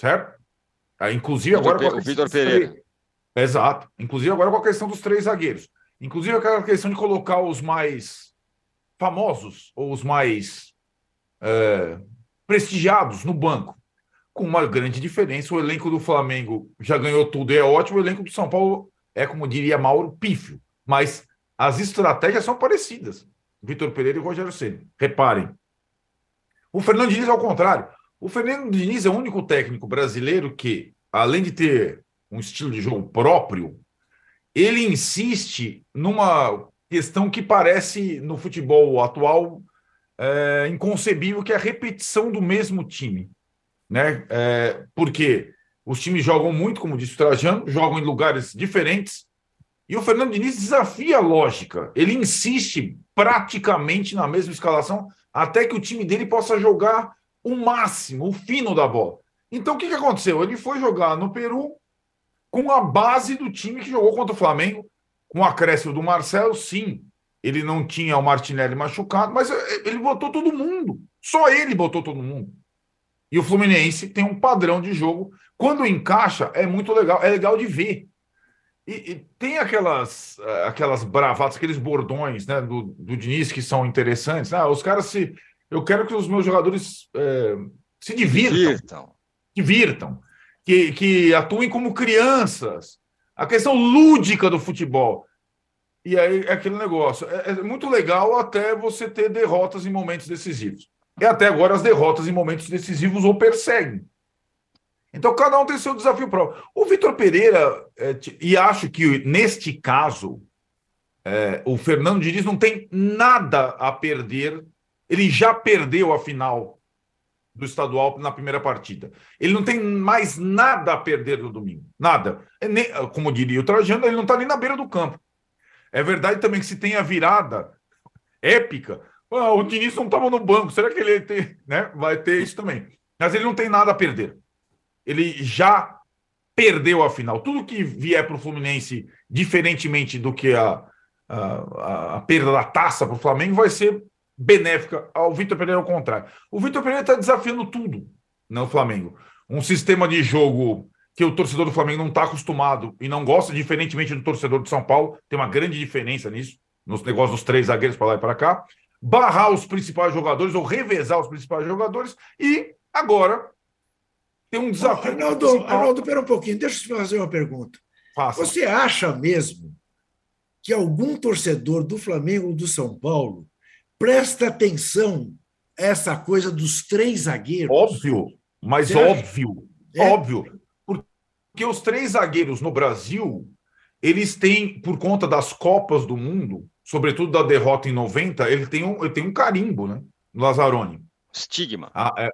[0.00, 0.40] Certo?
[0.98, 1.94] Ah, inclusive agora.
[1.94, 2.74] O Vitor Pereira.
[3.36, 3.90] Exato.
[3.98, 5.68] Inclusive agora com a questão dos três zagueiros.
[6.00, 8.32] Inclusive aquela questão de colocar os mais
[8.98, 10.72] famosos ou os mais
[11.40, 11.98] é,
[12.46, 13.76] prestigiados no banco.
[14.32, 18.02] Com uma grande diferença, o elenco do Flamengo já ganhou tudo e é ótimo, o
[18.02, 20.60] elenco do São Paulo é, como diria Mauro, pífio.
[20.84, 21.26] Mas
[21.56, 23.26] as estratégias são parecidas.
[23.62, 24.86] Vitor Pereira e Rogério Ceni.
[24.98, 25.48] Reparem.
[26.70, 27.88] O Fernando Diniz, ao contrário.
[28.20, 32.80] O Fernando Diniz é o único técnico brasileiro que, além de ter um estilo de
[32.80, 33.78] jogo próprio,
[34.54, 39.62] ele insiste numa questão que parece, no futebol atual,
[40.18, 43.30] é, inconcebível, que é a repetição do mesmo time.
[43.88, 44.26] Né?
[44.30, 45.52] É, porque
[45.84, 49.26] os times jogam muito, como disse o Trajano, jogam em lugares diferentes,
[49.88, 51.92] e o Fernando Diniz desafia a lógica.
[51.94, 57.12] Ele insiste praticamente na mesma escalação, até que o time dele possa jogar
[57.44, 59.18] o máximo, o fino da bola.
[59.52, 60.42] Então, o que, que aconteceu?
[60.42, 61.76] Ele foi jogar no Peru
[62.50, 64.86] com a base do time que jogou contra o Flamengo,
[65.28, 67.02] com o acréscimo do Marcelo, sim.
[67.42, 69.50] Ele não tinha o Martinelli machucado, mas
[69.84, 71.00] ele botou todo mundo.
[71.20, 72.52] Só ele botou todo mundo.
[73.30, 75.30] E o Fluminense tem um padrão de jogo.
[75.56, 77.22] Quando encaixa, é muito legal.
[77.22, 78.08] É legal de ver.
[78.86, 84.52] E, e tem aquelas, aquelas bravatas, aqueles bordões né, do, do Diniz que são interessantes.
[84.52, 85.34] Ah, os caras se.
[85.70, 87.56] Eu quero que os meus jogadores é,
[88.00, 88.56] se divirtam.
[88.56, 89.14] Divirtam.
[89.54, 90.25] divirtam
[90.66, 92.98] que, que atuem como crianças.
[93.36, 95.24] A questão lúdica do futebol.
[96.04, 97.26] E aí é aquele negócio.
[97.30, 100.88] É, é, muito legal até você ter derrotas em momentos decisivos.
[101.20, 104.04] E até agora as derrotas em momentos decisivos o perseguem.
[105.14, 106.62] Então cada um tem seu desafio próprio.
[106.74, 110.42] O Vitor Pereira, é, e acho que neste caso,
[111.24, 114.64] é, o Fernando Diniz não tem nada a perder.
[115.08, 116.75] Ele já perdeu a final
[117.56, 119.10] do estadual na primeira partida.
[119.40, 121.84] Ele não tem mais nada a perder no domingo.
[121.98, 122.46] Nada.
[122.60, 125.18] É como diria o Trajano, ele não está nem na beira do campo.
[125.90, 127.72] É verdade também que se tem a virada,
[128.42, 129.00] épica.
[129.30, 131.90] Ah, o Diniz não estava no banco, será que ele tem, né?
[131.94, 132.86] vai ter isso também?
[133.18, 134.36] Mas ele não tem nada a perder.
[135.04, 135.98] Ele já
[136.54, 137.40] perdeu a final.
[137.40, 140.84] Tudo que vier para o Fluminense, diferentemente do que a,
[141.28, 144.02] a, a perda da taça para o Flamengo, vai ser
[144.36, 146.28] benéfica ao Vitor Pereira, ao contrário.
[146.50, 148.06] O Vitor Pereira está desafiando tudo
[148.48, 149.18] no Flamengo.
[149.48, 153.52] Um sistema de jogo que o torcedor do Flamengo não está acostumado e não gosta,
[153.52, 155.18] diferentemente do torcedor de São Paulo.
[155.28, 158.64] Tem uma grande diferença nisso, nos negócios dos três zagueiros para lá e para cá.
[159.00, 162.14] Barrar os principais jogadores ou revezar os principais jogadores.
[162.38, 163.50] E agora
[164.50, 165.12] tem um desafio.
[165.12, 167.78] Arnaldo, Arnaldo, pera um pouquinho, deixa eu te fazer uma pergunta.
[168.14, 168.44] Faça.
[168.44, 169.74] Você acha mesmo
[170.62, 173.46] que algum torcedor do Flamengo ou do São Paulo
[173.98, 175.32] presta atenção
[175.78, 177.74] a essa coisa dos três zagueiros?
[177.74, 178.26] Óbvio,
[178.62, 180.08] mas Você óbvio, é?
[180.10, 180.60] óbvio.
[180.84, 183.48] Porque os três zagueiros no Brasil,
[184.02, 188.84] eles têm, por conta das Copas do Mundo, sobretudo da derrota em 90, ele tem
[188.84, 190.02] um, ele tem um carimbo, né?
[190.34, 191.00] Lazzaroni.
[191.32, 191.90] Estigma.
[191.94, 192.30] Ah, é,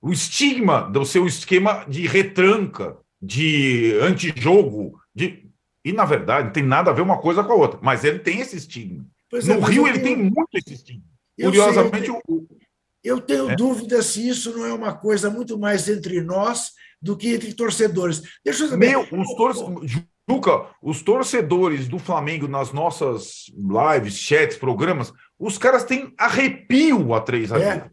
[0.00, 5.50] o estigma do seu esquema de retranca, de antijogo, de...
[5.84, 8.20] e na verdade não tem nada a ver uma coisa com a outra, mas ele
[8.20, 9.04] tem esse estigma.
[9.30, 10.16] Pois no é, Rio ele tenho...
[10.16, 11.04] tem muito esse estigma.
[11.40, 12.48] Curiosamente, sei, eu tenho,
[13.04, 13.56] eu tenho é.
[13.56, 18.22] dúvida se isso não é uma coisa muito mais entre nós do que entre torcedores.
[18.44, 18.88] Deixa eu saber.
[18.88, 20.08] Meu, os torcedores.
[20.30, 27.20] Juca, os torcedores do Flamengo nas nossas lives, chats, programas, os caras têm arrepio a
[27.22, 27.90] três a é.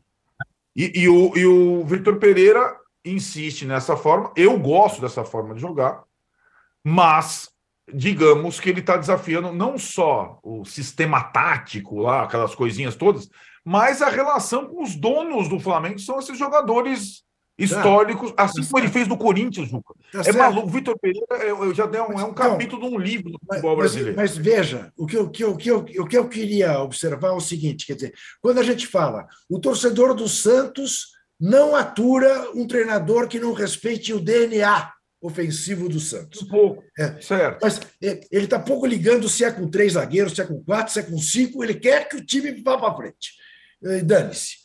[0.75, 2.75] E, e, o, e o Vitor Pereira
[3.05, 4.33] insiste nessa forma.
[4.35, 6.03] Eu gosto dessa forma de jogar,
[6.83, 7.49] mas
[7.93, 13.29] digamos que ele está desafiando não só o sistema tático lá, aquelas coisinhas todas,
[13.63, 17.23] mas a relação com os donos do Flamengo, que são esses jogadores
[17.57, 18.43] históricos, tá.
[18.43, 19.93] assim como ele fez do Corinthians, Juca.
[20.11, 20.37] Tá é certo.
[20.37, 20.67] maluco.
[20.67, 23.79] Vitor Pereira eu, já dei um, é um capítulo de um livro do futebol mas,
[23.79, 24.17] brasileiro.
[24.17, 27.31] Mas, veja, o que, eu, que, eu, que, eu, o que eu queria observar é
[27.31, 32.67] o seguinte: quer dizer, quando a gente fala, o torcedor do Santos não atura um
[32.67, 34.91] treinador que não respeite o DNA
[35.25, 36.41] ofensivo do Santos.
[36.43, 36.83] Um pouco.
[36.97, 37.19] É.
[37.21, 37.59] Certo.
[37.61, 40.93] Mas é, ele está pouco ligando se é com três zagueiros, se é com quatro,
[40.93, 43.33] se é com cinco, ele quer que o time vá para frente.
[44.03, 44.57] Dane-se.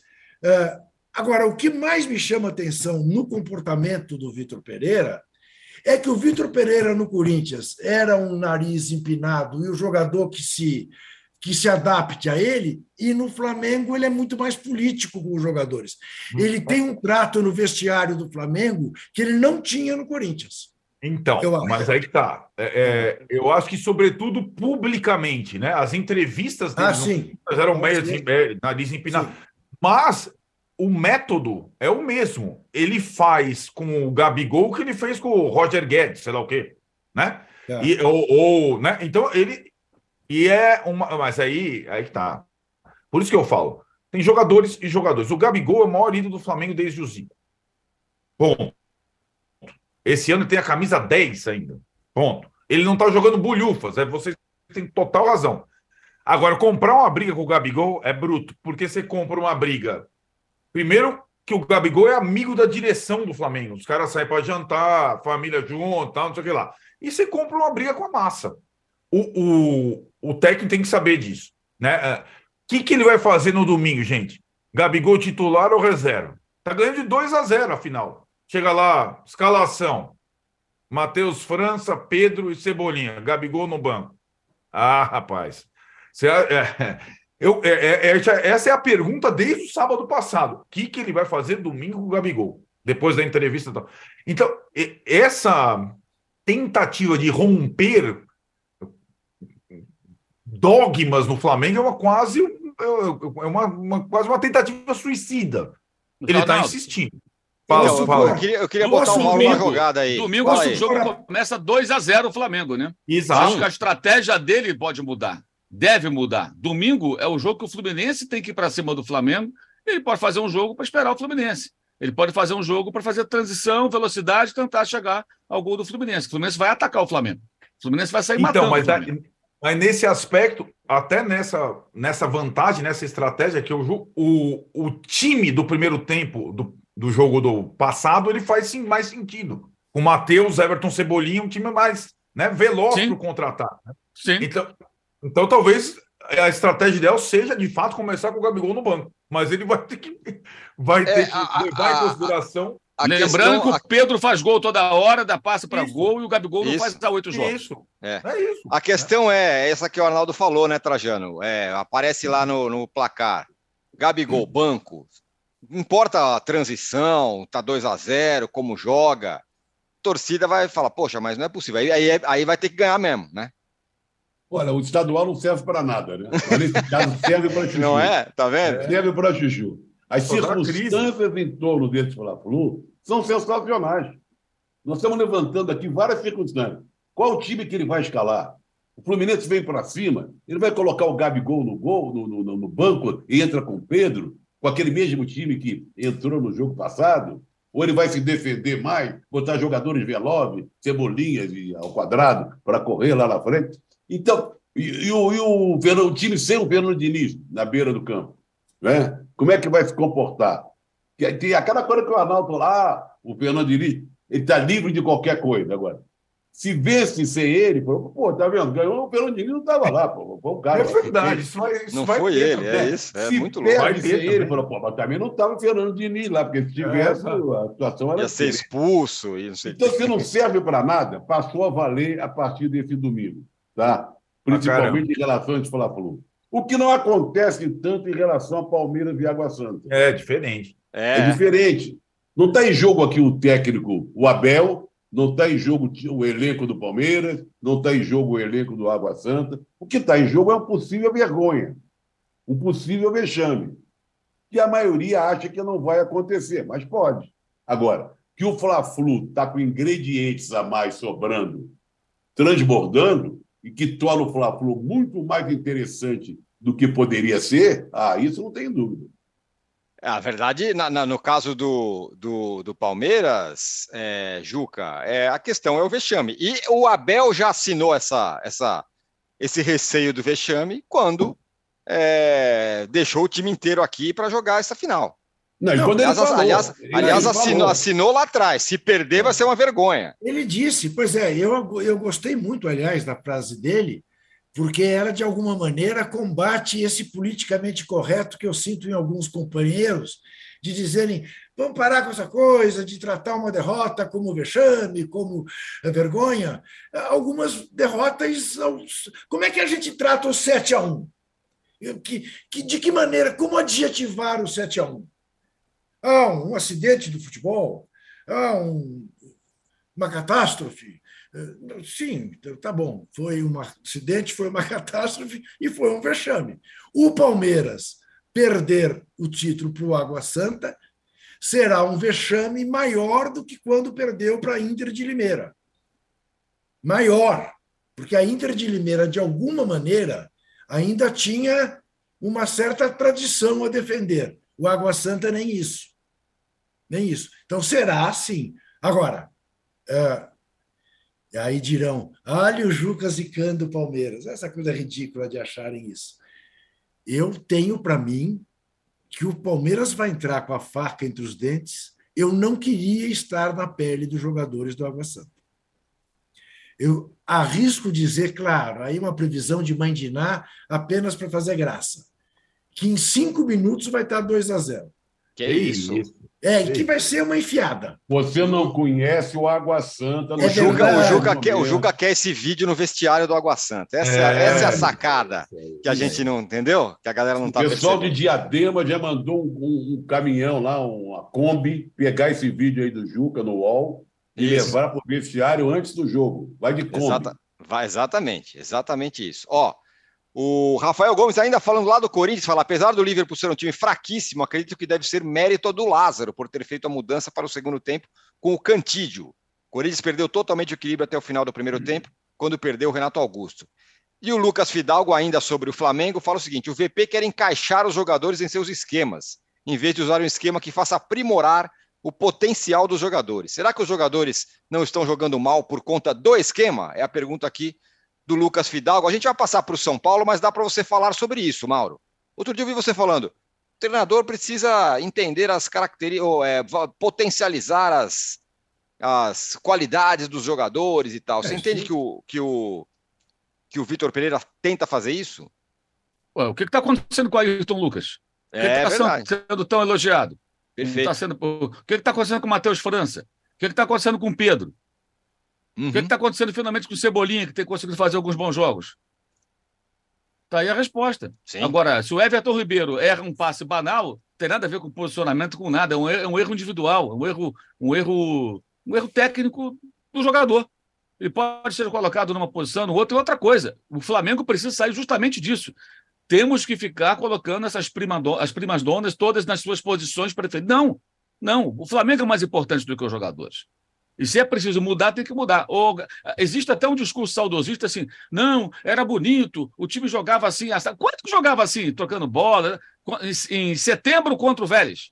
[0.43, 0.79] É,
[1.13, 5.21] Agora, o que mais me chama atenção no comportamento do Vitor Pereira
[5.85, 10.41] é que o Vitor Pereira no Corinthians era um nariz empinado e o jogador que
[10.41, 10.89] se
[11.41, 15.41] que se adapte a ele, e no Flamengo ele é muito mais político com os
[15.41, 15.97] jogadores.
[16.37, 20.69] Ele tem um trato no vestiário do Flamengo que ele não tinha no Corinthians.
[21.03, 22.47] Então, mas aí que tá.
[22.55, 25.73] É, é, eu acho que, sobretudo, publicamente, né?
[25.73, 27.33] As entrevistas dele ah, sim.
[27.49, 29.31] eram meio é, nariz empinado.
[29.81, 30.31] Mas
[30.77, 32.63] o método é o mesmo.
[32.71, 36.45] Ele faz com o Gabigol que ele fez com o Roger Guedes, sei lá o
[36.45, 36.75] quê,
[37.15, 37.41] né?
[37.67, 37.83] É.
[37.83, 38.99] E, ou, ou, né?
[39.01, 39.70] Então ele
[40.31, 42.43] e é uma, mas aí aí tá.
[43.09, 45.31] Por isso que eu falo, tem jogadores e jogadores.
[45.31, 47.35] O Gabigol é o maior ídolo do Flamengo desde o Zico.
[48.37, 48.73] Ponto.
[50.03, 51.79] Esse ano tem a camisa 10 ainda.
[52.13, 52.49] Ponto.
[52.69, 54.35] Ele não tá jogando bulhufas, é vocês
[54.73, 55.65] têm total razão.
[56.25, 60.07] Agora, comprar uma briga com o Gabigol é bruto, porque você compra uma briga
[60.71, 63.75] Primeiro, que o Gabigol é amigo da direção do Flamengo.
[63.75, 66.73] Os caras saem para jantar, família junto, tal, não sei o que lá.
[67.01, 68.55] E você compra uma briga com a massa.
[69.11, 71.51] O, o, o técnico tem que saber disso.
[71.79, 71.97] Né?
[71.97, 72.25] O é,
[72.67, 74.41] que, que ele vai fazer no domingo, gente?
[74.73, 76.39] Gabigol titular ou reserva?
[76.63, 78.27] Tá ganhando de 2 a 0 a final.
[78.49, 80.15] Chega lá, escalação.
[80.89, 83.19] Matheus França, Pedro e Cebolinha.
[83.19, 84.15] Gabigol no banco.
[84.71, 85.65] Ah, rapaz.
[86.13, 86.99] Você, é,
[87.39, 90.57] eu, é, é, é, essa é a pergunta desde o sábado passado.
[90.57, 92.63] O que, que ele vai fazer domingo com o Gabigol?
[92.83, 93.71] Depois da entrevista.
[94.25, 94.49] Então,
[95.05, 95.95] essa
[96.45, 98.23] tentativa de romper
[100.61, 102.41] dogmas no Flamengo é uma quase,
[102.79, 105.73] é uma, uma quase uma tentativa suicida.
[106.21, 107.17] Ele está insistindo.
[107.67, 108.29] Fala, eu, fala.
[108.31, 110.17] eu queria, eu queria botar uma domingo, jogada aí.
[110.17, 112.93] Domingo o jogo começa 2 a 0 o Flamengo, né?
[113.07, 113.41] Exato.
[113.41, 115.41] Acho que a estratégia dele pode mudar
[115.71, 116.51] deve mudar.
[116.57, 119.53] Domingo é o jogo que o Fluminense tem que ir para cima do Flamengo.
[119.87, 121.71] Ele pode fazer um jogo para esperar o Fluminense.
[121.99, 126.27] Ele pode fazer um jogo para fazer transição, velocidade, tentar chegar ao gol do Fluminense.
[126.27, 127.39] O Fluminense vai atacar o Flamengo.
[127.79, 129.07] O Fluminense vai sair então, matando.
[129.07, 129.21] Mas,
[129.61, 135.65] mas nesse aspecto, até nessa, nessa vantagem, nessa estratégia, que o, o, o time do
[135.65, 139.69] primeiro tempo do, do jogo do passado, ele faz sim, mais sentido.
[139.93, 143.79] Com Matheus, Everton Cebolinha, um time mais né, veloz para o contra-ataque.
[143.85, 143.93] Né?
[144.15, 144.39] Sim.
[144.41, 144.67] Então,
[145.23, 145.95] então, talvez
[146.29, 149.11] a estratégia ideal seja, de fato, começar com o Gabigol no banco.
[149.29, 150.19] Mas ele vai ter que,
[150.77, 154.19] vai ter é, que a, levar a, em consideração a Lembrando questão, que o Pedro
[154.19, 156.79] faz gol toda hora, dá passe para gol e o Gabigol não isso.
[156.79, 157.61] faz há oito jogos.
[157.61, 157.75] Isso.
[158.01, 158.21] É.
[158.23, 158.51] é.
[158.51, 158.61] isso.
[158.71, 161.41] A questão é essa que o Arnaldo falou, né, Trajano?
[161.43, 163.47] É, aparece lá no, no placar.
[163.97, 165.07] Gabigol, banco.
[165.69, 169.35] Não importa a transição, tá 2 a 0 como joga.
[169.35, 169.41] A
[170.01, 171.81] torcida vai falar, poxa, mas não é possível.
[171.81, 173.49] Aí, aí, aí vai ter que ganhar mesmo, né?
[174.49, 176.29] Olha, o estadual não serve para nada, né?
[176.31, 177.79] Mas nesse caso serve para chuchu.
[177.79, 178.25] Não é?
[178.35, 178.85] Tá vendo?
[178.85, 179.79] Serve para chuchu.
[180.09, 184.15] As circunstâncias em torno desse Fla-Flu são sensacionais.
[184.83, 186.83] Nós estamos levantando aqui várias circunstâncias.
[187.13, 188.55] Qual o time que ele vai escalar?
[188.95, 192.67] O Fluminense vem para cima, ele vai colocar o Gabigol no gol, no, no, no,
[192.67, 197.41] banco e entra com o Pedro, com aquele mesmo time que entrou no jogo passado?
[197.73, 203.15] Ou ele vai se defender mais, botar jogadores velozes, cebolinhas e ao quadrado para correr
[203.15, 203.79] lá na frente?
[204.09, 208.03] Então, e, e, o, e o, o, time sem o Fernando Diniz na beira do
[208.03, 208.37] campo?
[208.81, 209.19] Né?
[209.35, 210.65] Como é que vai se comportar?
[211.39, 215.39] Tem aquela coisa que o Arnaldo lá, o Fernando Diniz, ele está livre de qualquer
[215.41, 216.01] coisa agora.
[216.51, 218.71] Se vesse ser ele, pô, tá vendo?
[218.73, 220.37] Ganhou o Fernando Diniz, não estava lá, pô.
[220.41, 220.81] Foi um cara.
[220.81, 223.17] É verdade, isso vai, isso não vai foi ele, é isso.
[223.17, 223.93] É se muito louco.
[223.95, 226.73] Se ser ele, falou, pô, mas também não estava o Fernando Diniz lá, porque se
[226.73, 228.21] tivesse, é, a situação era.
[228.21, 232.19] Ia ser expulso e não sei Então, se não serve para nada, passou a valer
[232.19, 233.45] a partir desse domingo
[233.75, 234.11] tá?
[234.43, 236.23] Principalmente ah, em relação a falar Flu.
[236.49, 239.87] O que não acontece tanto em relação a Palmeiras e Água Santa.
[239.89, 240.77] É diferente.
[240.93, 241.97] É, é diferente.
[242.35, 246.65] Não está em jogo aqui o técnico, o Abel, não está em jogo o elenco
[246.65, 249.59] do Palmeiras, não está em jogo o elenco do Água Santa.
[249.79, 251.75] O que está em jogo é uma possível vergonha,
[252.47, 253.77] um possível vexame,
[254.49, 257.33] que a maioria acha que não vai acontecer, mas pode.
[257.67, 261.69] Agora, que o Fla-Flu está com ingredientes a mais sobrando,
[262.33, 268.41] transbordando, e que torna o Fla-Flu muito mais interessante do que poderia ser, ah, isso
[268.41, 269.07] não tem dúvida.
[270.01, 275.77] A verdade, na, na, no caso do, do, do Palmeiras, é, Juca, é, a questão
[275.77, 276.35] é o vexame.
[276.39, 278.83] E o Abel já assinou essa, essa,
[279.39, 281.37] esse receio do vexame quando
[281.87, 285.19] é, deixou o time inteiro aqui para jogar essa final.
[285.59, 288.63] Não, não, aliás, falou, aliás, aliás assinou, assinou, lá atrás.
[288.63, 290.15] Se perder, vai ser uma vergonha.
[290.19, 294.03] Ele disse, pois é, eu, eu gostei muito, aliás, da frase dele,
[294.53, 300.19] porque ela, de alguma maneira, combate esse politicamente correto que eu sinto em alguns companheiros,
[300.61, 301.25] de dizerem
[301.57, 305.45] vamos parar com essa coisa de tratar uma derrota como vexame, como
[305.83, 306.61] vergonha.
[307.09, 308.57] Algumas derrotas.
[309.27, 311.07] Como é que a gente trata o 7 a 1
[312.03, 315.07] que, que, de que maneira, como adjetivar o 7 a 1
[316.03, 317.87] ah, um acidente do futebol,
[318.27, 319.07] ah, um,
[319.95, 321.00] uma catástrofe.
[321.33, 323.07] Eh, sim, tá bom.
[323.15, 326.59] Foi um acidente, foi uma catástrofe e foi um vexame.
[326.93, 327.97] O Palmeiras
[328.33, 330.77] perder o título para o Água Santa
[331.39, 335.55] será um vexame maior do que quando perdeu para a Inter de Limeira.
[336.83, 337.51] Maior,
[337.95, 340.31] porque a Inter de Limeira, de alguma maneira,
[340.69, 341.81] ainda tinha
[342.19, 344.39] uma certa tradição a defender.
[344.57, 345.91] O Água Santa nem isso
[346.91, 347.29] nem isso.
[347.45, 348.53] Então será assim.
[348.81, 349.29] Agora,
[351.33, 354.25] é, aí dirão, olha o Juca zicando o Palmeiras.
[354.25, 356.15] Essa coisa ridícula de acharem isso.
[357.07, 358.45] Eu tenho para mim
[359.09, 361.93] que o Palmeiras vai entrar com a faca entre os dentes.
[362.15, 365.31] Eu não queria estar na pele dos jogadores do Água Santa.
[366.77, 372.05] Eu arrisco dizer, claro, aí uma previsão de mãe Diná apenas para fazer graça,
[372.71, 374.93] que em cinco minutos vai estar 2 a 0.
[375.35, 375.95] Que é isso?
[375.95, 376.13] isso.
[376.43, 377.99] É, que vai ser uma enfiada.
[378.07, 380.33] Você não conhece o Água Santa.
[380.33, 383.55] É o, Juca, o, Juca quer, o Juca quer esse vídeo no vestiário do Água
[383.55, 383.97] Santa.
[383.97, 385.47] Essa é, essa é a sacada
[385.83, 388.15] que a gente não entendeu, que a galera não está O pessoal percebendo.
[388.15, 392.89] de Diadema já mandou um, um, um, caminhão lá, uma Kombi, pegar esse vídeo aí
[392.89, 394.65] do Juca no UOL e isso.
[394.65, 396.55] levar para o vestiário antes do jogo.
[396.59, 397.05] Vai de Kombi.
[397.05, 397.35] Exata,
[397.67, 399.45] vai, exatamente, exatamente isso.
[399.47, 399.75] Ó,
[400.33, 403.71] o Rafael Gomes, ainda falando lá do Corinthians, fala: apesar do Liverpool ser um time
[403.71, 407.49] fraquíssimo, acredito que deve ser mérito do Lázaro por ter feito a mudança para o
[407.49, 408.07] segundo tempo
[408.39, 409.27] com o Cantídio.
[409.27, 409.33] O
[409.71, 411.83] Corinthians perdeu totalmente o equilíbrio até o final do primeiro uhum.
[411.83, 413.67] tempo, quando perdeu o Renato Augusto.
[414.21, 417.85] E o Lucas Fidalgo, ainda sobre o Flamengo, fala o seguinte: o VP quer encaixar
[417.85, 421.69] os jogadores em seus esquemas, em vez de usar um esquema que faça aprimorar
[422.01, 423.51] o potencial dos jogadores.
[423.51, 426.93] Será que os jogadores não estão jogando mal por conta do esquema?
[426.95, 427.75] É a pergunta aqui
[428.25, 429.07] do Lucas Fidalgo.
[429.07, 431.67] A gente vai passar para o São Paulo, mas dá para você falar sobre isso,
[431.67, 431.99] Mauro.
[432.35, 436.63] Outro dia eu vi você falando, o treinador precisa entender as características, ou, é,
[436.99, 438.39] potencializar as,
[438.99, 441.43] as qualidades dos jogadores e tal.
[441.43, 442.87] Você é, entende que o, que o,
[443.69, 445.49] que o Vitor Pereira tenta fazer isso?
[446.37, 448.19] Ué, o que está acontecendo com o Ayrton Lucas?
[448.51, 450.37] Por que está é sendo tão elogiado?
[450.75, 451.07] Perfeito.
[451.07, 451.37] Tá sendo...
[451.41, 453.21] O que está acontecendo com o Matheus França?
[453.55, 454.73] O que está acontecendo com o Pedro?
[455.77, 455.89] Uhum.
[455.89, 458.97] O que está acontecendo finalmente com o Cebolinha, que tem conseguido fazer alguns bons jogos?
[460.49, 461.33] Tá aí a resposta.
[461.45, 461.63] Sim.
[461.63, 465.57] Agora, se o Everton Ribeiro erra um passe banal, tem nada a ver com posicionamento,
[465.57, 465.95] com nada.
[465.95, 469.77] É um erro, é um erro individual, é um erro, um erro, um erro técnico
[470.11, 470.67] do jogador.
[471.17, 473.77] Ele pode ser colocado numa posição, no outro, e outra coisa.
[473.89, 475.73] O Flamengo precisa sair justamente disso.
[476.27, 480.75] Temos que ficar colocando essas prima, as primas donas todas nas suas posições preferidas.
[480.75, 480.99] Não,
[481.39, 481.73] não.
[481.77, 483.67] O Flamengo é mais importante do que os jogadores.
[484.17, 485.65] E se é preciso mudar, tem que mudar.
[485.67, 485.95] Ou,
[486.37, 490.69] existe até um discurso saudosista assim: não, era bonito, o time jogava assim.
[490.97, 492.79] Quanto que jogava assim, trocando bola?
[493.49, 495.11] Em setembro contra o Vélez.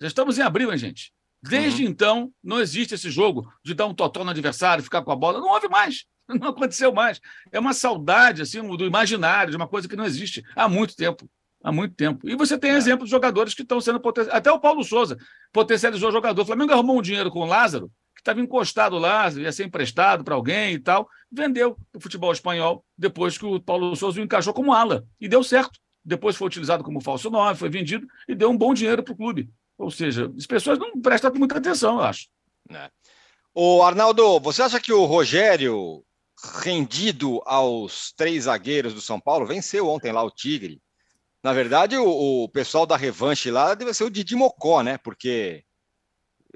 [0.00, 1.12] Já estamos em abril, hein, gente?
[1.42, 1.90] Desde uhum.
[1.90, 5.40] então, não existe esse jogo de dar um totó no adversário, ficar com a bola.
[5.40, 6.04] Não houve mais.
[6.28, 7.20] Não aconteceu mais.
[7.52, 11.30] É uma saudade assim do imaginário, de uma coisa que não existe há muito tempo.
[11.62, 12.28] Há muito tempo.
[12.28, 12.76] E você tem é.
[12.76, 14.38] exemplos de jogadores que estão sendo potencializados.
[14.38, 15.16] Até o Paulo Souza
[15.52, 16.42] potencializou o jogador.
[16.42, 17.90] O Flamengo arrumou um dinheiro com o Lázaro,
[18.26, 21.08] estava encostado lá, ia ser emprestado para alguém e tal.
[21.30, 25.06] Vendeu o futebol espanhol depois que o Paulo Souza o encaixou como ala.
[25.20, 25.78] E deu certo.
[26.04, 29.16] Depois foi utilizado como falso nove, foi vendido e deu um bom dinheiro para o
[29.16, 29.50] clube.
[29.76, 32.28] Ou seja, as pessoas não prestam muita atenção, eu acho.
[32.70, 32.90] É.
[33.54, 36.04] O Arnaldo, você acha que o Rogério,
[36.62, 40.80] rendido aos três zagueiros do São Paulo, venceu ontem lá o Tigre?
[41.42, 44.98] Na verdade, o, o pessoal da revanche lá deve ser o Didi Mocó, né?
[44.98, 45.64] Porque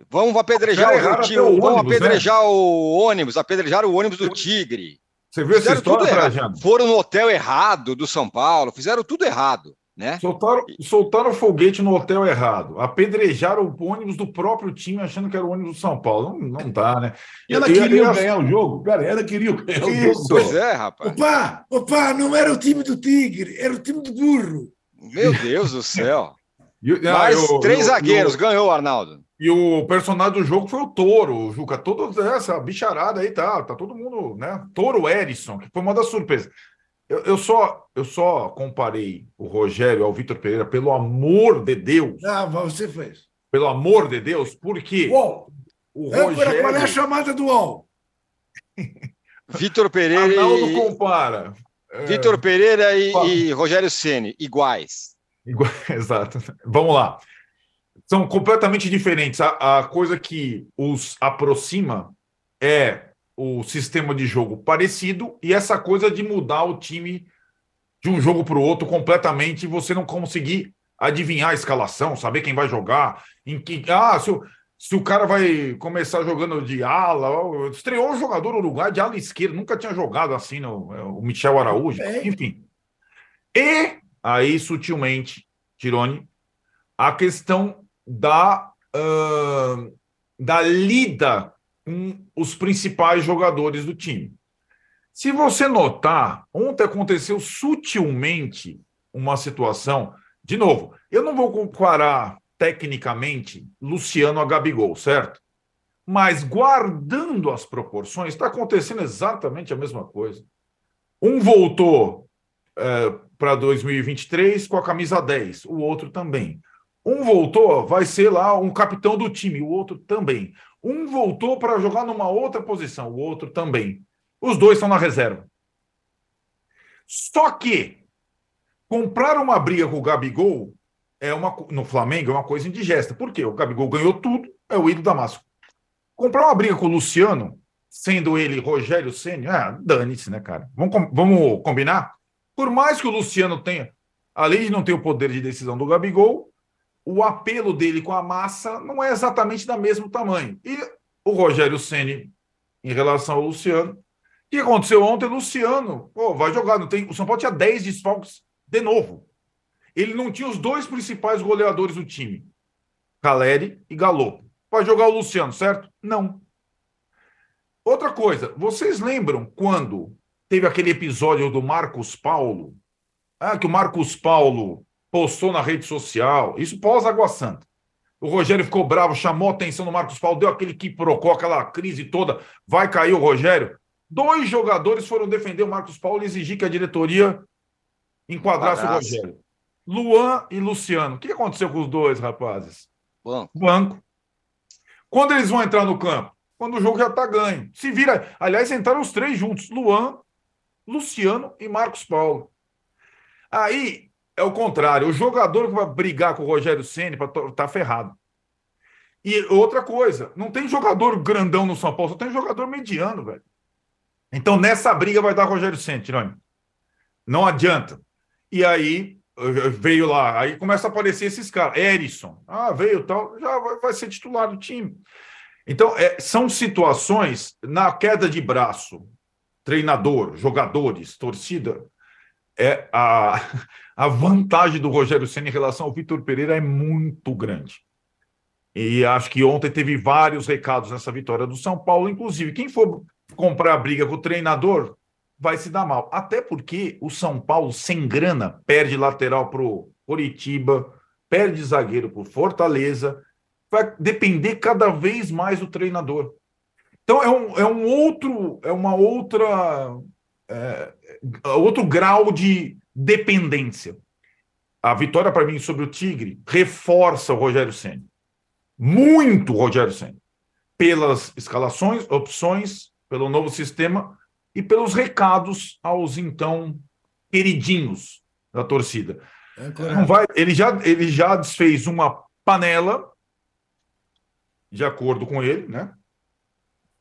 [0.08, 2.48] vamos apedrejar o, tio, vamos ônibus, apedrejar né?
[2.48, 4.98] o ônibus, apedrejar o ônibus do Tigre.
[5.30, 9.24] Você viu fizeram essa história, tudo Foram no hotel errado do São Paulo, fizeram tudo
[9.24, 10.18] errado né?
[10.18, 15.44] Soltaram, soltaram foguete no hotel errado, apedrejaram o ônibus do próprio time achando que era
[15.44, 16.38] o ônibus do São Paulo.
[16.38, 17.12] Não, não dá, né?
[17.46, 18.82] E ela queria ganhar o jogo.
[18.82, 20.28] Pera, ela queria ganhar o jogo.
[20.30, 21.12] Pois é, rapaz.
[21.12, 24.68] Opa, opa, não era o time do Tigre, era o time do burro.
[25.02, 26.34] Meu Deus do céu.
[27.02, 29.20] Mas eu, três eu, zagueiros, eu, ganhou, Arnaldo.
[29.40, 31.78] E o personagem do jogo foi o Toro, Juca.
[31.78, 34.62] Toda essa bicharada aí tá, tá todo mundo, né?
[34.74, 36.52] Toro Erisson, que foi uma das surpresas.
[37.08, 42.22] Eu, eu, só, eu só comparei o Rogério ao Vitor Pereira, pelo amor de Deus.
[42.22, 43.30] Ah, você fez.
[43.50, 45.50] Pelo amor de Deus, porque UOL.
[45.94, 46.60] o Rogério...
[46.60, 47.88] Qual é a chamada do UOL?
[49.48, 50.74] Vitor Pereira Arnaldo e...
[50.74, 51.54] compara.
[52.06, 52.36] Vitor é...
[52.36, 55.16] Pereira e, e Rogério Ceni iguais.
[55.46, 55.70] Igual...
[55.88, 56.38] Exato.
[56.66, 57.18] Vamos lá.
[58.10, 59.40] São completamente diferentes.
[59.40, 62.12] A, a coisa que os aproxima
[62.60, 67.24] é o sistema de jogo parecido e essa coisa de mudar o time
[68.02, 72.40] de um jogo para o outro completamente e você não conseguir adivinhar a escalação, saber
[72.40, 74.42] quem vai jogar, em que ah, se o,
[74.76, 77.30] se o cara vai começar jogando de ala,
[77.70, 81.58] estreou um jogador uruguai de ala esquerda, nunca tinha jogado assim no, é, o Michel
[81.60, 82.64] Araújo, enfim.
[83.56, 85.46] E aí sutilmente,
[85.78, 86.28] Tirone,
[86.98, 89.98] a questão da uh,
[90.36, 91.52] da lida
[91.84, 94.34] com os principais jogadores do time.
[95.12, 98.80] Se você notar, ontem aconteceu sutilmente
[99.12, 100.14] uma situação.
[100.42, 105.40] De novo, eu não vou comparar tecnicamente Luciano a Gabigol, certo?
[106.06, 110.44] Mas guardando as proporções, está acontecendo exatamente a mesma coisa.
[111.20, 112.28] Um voltou
[112.76, 116.60] é, para 2023 com a camisa 10, o outro também.
[117.04, 120.52] Um voltou, vai ser lá um capitão do time, o outro também.
[120.82, 124.02] Um voltou para jogar numa outra posição, o outro também.
[124.40, 125.46] Os dois estão na reserva.
[127.06, 127.98] Só que
[128.88, 130.74] comprar uma briga com o Gabigol
[131.20, 133.14] é uma, no Flamengo é uma coisa indigesta.
[133.14, 133.44] Por quê?
[133.44, 135.40] O Gabigol ganhou tudo, é o ídolo da massa.
[136.16, 140.68] Comprar uma briga com o Luciano, sendo ele Rogério Senna, ah, dane-se, né, cara?
[140.74, 142.14] Vamos, vamos combinar?
[142.54, 143.90] Por mais que o Luciano tenha,
[144.34, 146.49] além de não ter o poder de decisão do Gabigol,
[147.04, 150.58] o apelo dele com a massa não é exatamente da mesmo tamanho.
[150.64, 150.76] E
[151.24, 152.32] o Rogério Ceni
[152.82, 153.92] em relação ao Luciano.
[153.92, 153.96] O
[154.50, 155.26] que aconteceu ontem?
[155.26, 156.78] Luciano, pô, vai jogar.
[156.78, 159.28] Não tem, o São Paulo tinha 10 desfalques de novo.
[159.94, 162.46] Ele não tinha os dois principais goleadores do time,
[163.20, 164.44] Caleri e Galo.
[164.70, 165.88] Vai jogar o Luciano, certo?
[166.02, 166.40] Não.
[167.84, 170.16] Outra coisa, vocês lembram quando
[170.48, 172.76] teve aquele episódio do Marcos Paulo?
[173.38, 177.66] Ah, que o Marcos Paulo postou na rede social, isso pós-Água Santa.
[178.20, 181.64] O Rogério ficou bravo, chamou a atenção do Marcos Paulo, deu aquele que procurou aquela
[181.64, 183.78] crise toda, vai cair o Rogério.
[184.08, 187.42] Dois jogadores foram defender o Marcos Paulo e exigir que a diretoria
[188.28, 189.38] enquadrasse o Rogério.
[189.86, 191.16] Luan e Luciano.
[191.16, 192.88] O que aconteceu com os dois, rapazes?
[193.24, 193.58] Banco.
[193.58, 194.04] Banco.
[195.08, 196.32] Quando eles vão entrar no campo?
[196.58, 197.70] Quando o jogo já está ganho.
[197.74, 198.36] Se vira.
[198.38, 200.18] Aliás, entraram os três juntos: Luan,
[200.86, 202.50] Luciano e Marcos Paulo.
[203.50, 205.08] Aí é o contrário.
[205.08, 207.16] O jogador que vai brigar com o Rogério Ceni
[207.54, 208.14] tá ferrado.
[209.24, 213.42] E outra coisa, não tem jogador grandão no São Paulo, só tem jogador mediano, velho.
[214.32, 216.34] Então nessa briga vai dar Rogério Sentironi.
[217.26, 218.00] Não adianta.
[218.50, 219.18] E aí
[219.78, 221.76] veio lá, aí começa a aparecer esses caras.
[221.76, 224.96] Erisson, ah, veio tal, já vai, vai ser titular do time.
[225.66, 229.06] Então, é, são situações na queda de braço,
[229.62, 231.84] treinador, jogadores, torcida,
[232.60, 233.40] é a,
[233.96, 237.80] a vantagem do Rogério Senna em relação ao Vitor Pereira é muito grande.
[238.74, 243.02] E acho que ontem teve vários recados nessa vitória do São Paulo, inclusive quem for
[243.34, 244.96] comprar a briga com o treinador
[245.38, 246.10] vai se dar mal.
[246.12, 250.92] Até porque o São Paulo, sem grana, perde lateral para o Coritiba,
[251.30, 253.22] perde zagueiro para Fortaleza,
[253.70, 256.34] vai depender cada vez mais do treinador.
[257.02, 259.46] Então é um, é um outro, é uma outra,
[260.48, 260.92] é,
[261.44, 263.96] outro grau de dependência.
[264.82, 268.02] A vitória para mim sobre o Tigre reforça o Rogério Senna.
[268.78, 270.16] Muito Rogério Senna.
[270.78, 274.18] Pelas escalações, opções, pelo novo sistema
[274.54, 276.78] e pelos recados aos então
[277.30, 279.22] queridinhos da torcida.
[279.56, 283.10] É Não vai, ele, já, ele já desfez uma panela,
[284.72, 285.92] de acordo com ele, né?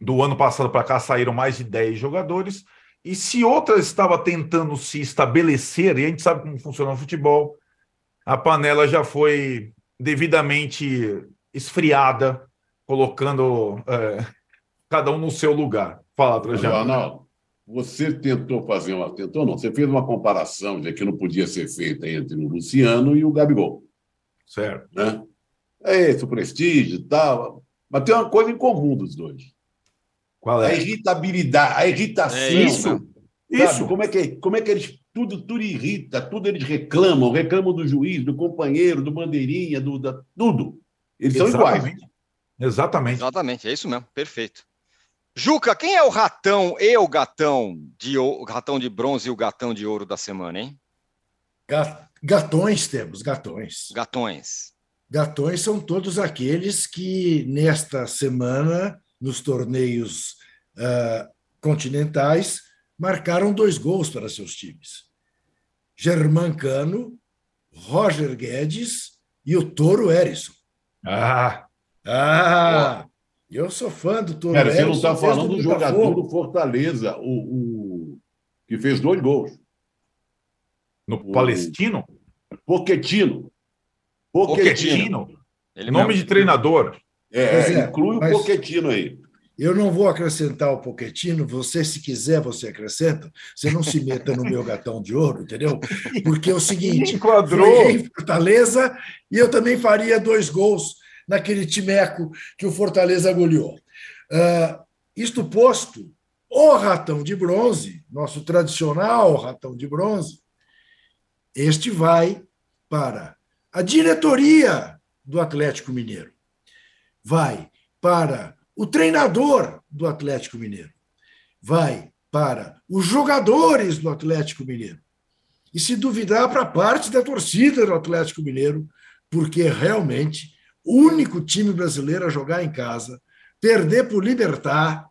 [0.01, 2.65] Do ano passado para cá saíram mais de 10 jogadores.
[3.04, 7.56] E se outra estava tentando se estabelecer, e a gente sabe como funciona o futebol,
[8.26, 12.45] a panela já foi devidamente esfriada,
[12.86, 14.26] colocando é,
[14.89, 16.02] cada um no seu lugar.
[16.16, 16.76] Fala, Trajano.
[16.76, 17.28] Arnaldo,
[17.66, 19.14] você tentou fazer uma.
[19.16, 23.16] Tentou não, você fez uma comparação de que não podia ser feita entre o Luciano
[23.16, 23.84] e o Gabigol.
[24.45, 24.89] Certo.
[24.93, 25.24] Né?
[25.84, 27.64] É esse o prestígio e tal.
[27.89, 29.54] Mas tem uma coisa em comum dos dois.
[30.40, 30.72] Qual é?
[30.72, 32.40] A irritabilidade, a irritação.
[32.40, 33.08] É isso.
[33.50, 33.88] Isso.
[33.88, 35.00] Como é, que, como é que eles.
[35.12, 40.22] Tudo, tudo irrita, tudo eles reclamam, reclamam do juiz, do companheiro, do bandeirinha, do, da,
[40.38, 40.80] tudo.
[41.20, 41.72] Eles Exatamente.
[41.72, 42.10] são iguais.
[42.60, 43.16] Exatamente.
[43.18, 44.64] Exatamente, é isso mesmo, perfeito.
[45.36, 49.36] Juca, quem é o ratão e o gatão de o ratão de bronze e o
[49.36, 50.80] gatão de ouro da semana, hein?
[52.22, 53.88] Gatões temos, gatões.
[53.94, 54.74] Gatões.
[55.10, 60.36] Gatões são todos aqueles que, nesta semana, nos torneios
[60.78, 61.30] uh,
[61.61, 62.61] continentais,
[62.97, 65.09] marcaram dois gols para seus times.
[65.95, 67.17] Germancano,
[67.74, 70.53] Roger Guedes e o Toro Erisson.
[71.05, 71.67] Ah!
[72.05, 73.05] Ah!
[73.49, 74.76] Eu sou fã do Toro Erisson.
[74.76, 78.20] Você não está falando do jogador do Fortaleza, o, o,
[78.67, 79.59] que fez dois gols.
[81.07, 82.05] No o, Palestino?
[82.65, 83.51] Poquetino.
[84.32, 85.39] Poquetino.
[85.76, 86.13] Nome mesmo.
[86.13, 86.99] de treinador.
[87.32, 89.19] É, é inclui o Poquetino aí.
[89.57, 93.30] Eu não vou acrescentar o Poquetino, você, se quiser, você acrescenta.
[93.53, 95.77] Você não se meta no meu gatão de ouro, entendeu?
[96.23, 97.89] Porque é o seguinte: Enquadrou.
[97.89, 98.97] em Fortaleza
[99.30, 100.95] e eu também faria dois gols
[101.27, 103.75] naquele timeco que o Fortaleza goleou.
[104.32, 104.82] Uh,
[105.15, 106.09] isto posto,
[106.49, 110.39] o ratão de bronze, nosso tradicional ratão de bronze,
[111.53, 112.41] este vai
[112.88, 113.36] para
[113.71, 116.32] a diretoria do Atlético Mineiro,
[117.30, 117.69] vai
[118.01, 120.89] para o treinador do Atlético Mineiro,
[121.61, 124.99] vai para os jogadores do Atlético Mineiro.
[125.71, 128.89] E se duvidar, para parte da torcida do Atlético Mineiro,
[129.30, 133.21] porque realmente o único time brasileiro a jogar em casa,
[133.61, 135.07] perder por Libertar,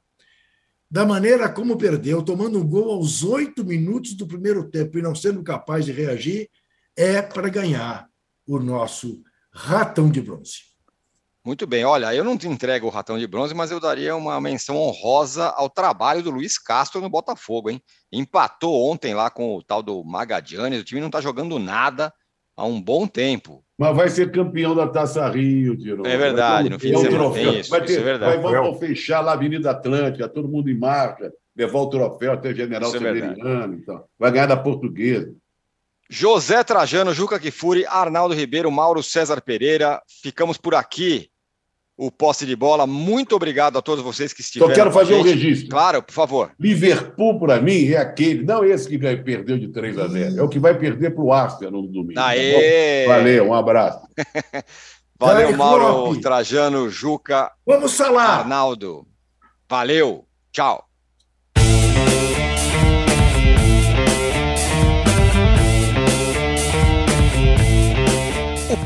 [0.91, 5.15] da maneira como perdeu, tomando um gol aos oito minutos do primeiro tempo e não
[5.15, 6.51] sendo capaz de reagir,
[6.97, 8.09] é para ganhar
[8.45, 10.69] o nosso ratão de bronze.
[11.49, 14.39] Muito bem, olha, eu não te entrego o ratão de bronze, mas eu daria uma
[14.39, 17.81] menção honrosa ao trabalho do Luiz Castro no Botafogo, hein?
[18.13, 22.13] Empatou ontem lá com o tal do Magadianes, o time não está jogando nada
[22.55, 23.65] há um bom tempo.
[23.79, 26.07] Mas vai ser campeão da Taça Rio, Tiro.
[26.07, 28.43] É verdade, no fim de semana tem isso, vai ter, isso é verdade.
[28.43, 32.91] Vai, fechar lá a Avenida Atlântica, todo mundo em marcha, levar o troféu até General
[32.91, 34.05] é Severiano, então.
[34.19, 35.35] vai ganhar da Portuguesa.
[36.11, 40.03] José Trajano, Juca Kifuri, Arnaldo Ribeiro, Mauro César Pereira.
[40.23, 41.31] Ficamos por aqui.
[41.99, 42.87] O posse de bola.
[42.87, 44.73] Muito obrigado a todos vocês que estiveram.
[44.73, 45.69] Só quero fazer um registro.
[45.69, 46.53] Claro, por favor.
[46.59, 50.49] Liverpool, para mim, é aquele, não esse que perdeu de 3 a 0, é o
[50.49, 52.15] que vai perder para o Arsenal no domingo.
[52.15, 53.05] Tá Aê!
[53.05, 54.07] Tá Valeu, um abraço.
[55.19, 57.51] Valeu, Mauro, Trajano, Juca.
[57.67, 58.39] Vamos falar.
[58.39, 59.05] Arnaldo.
[59.69, 60.25] Valeu.
[60.53, 60.89] Tchau.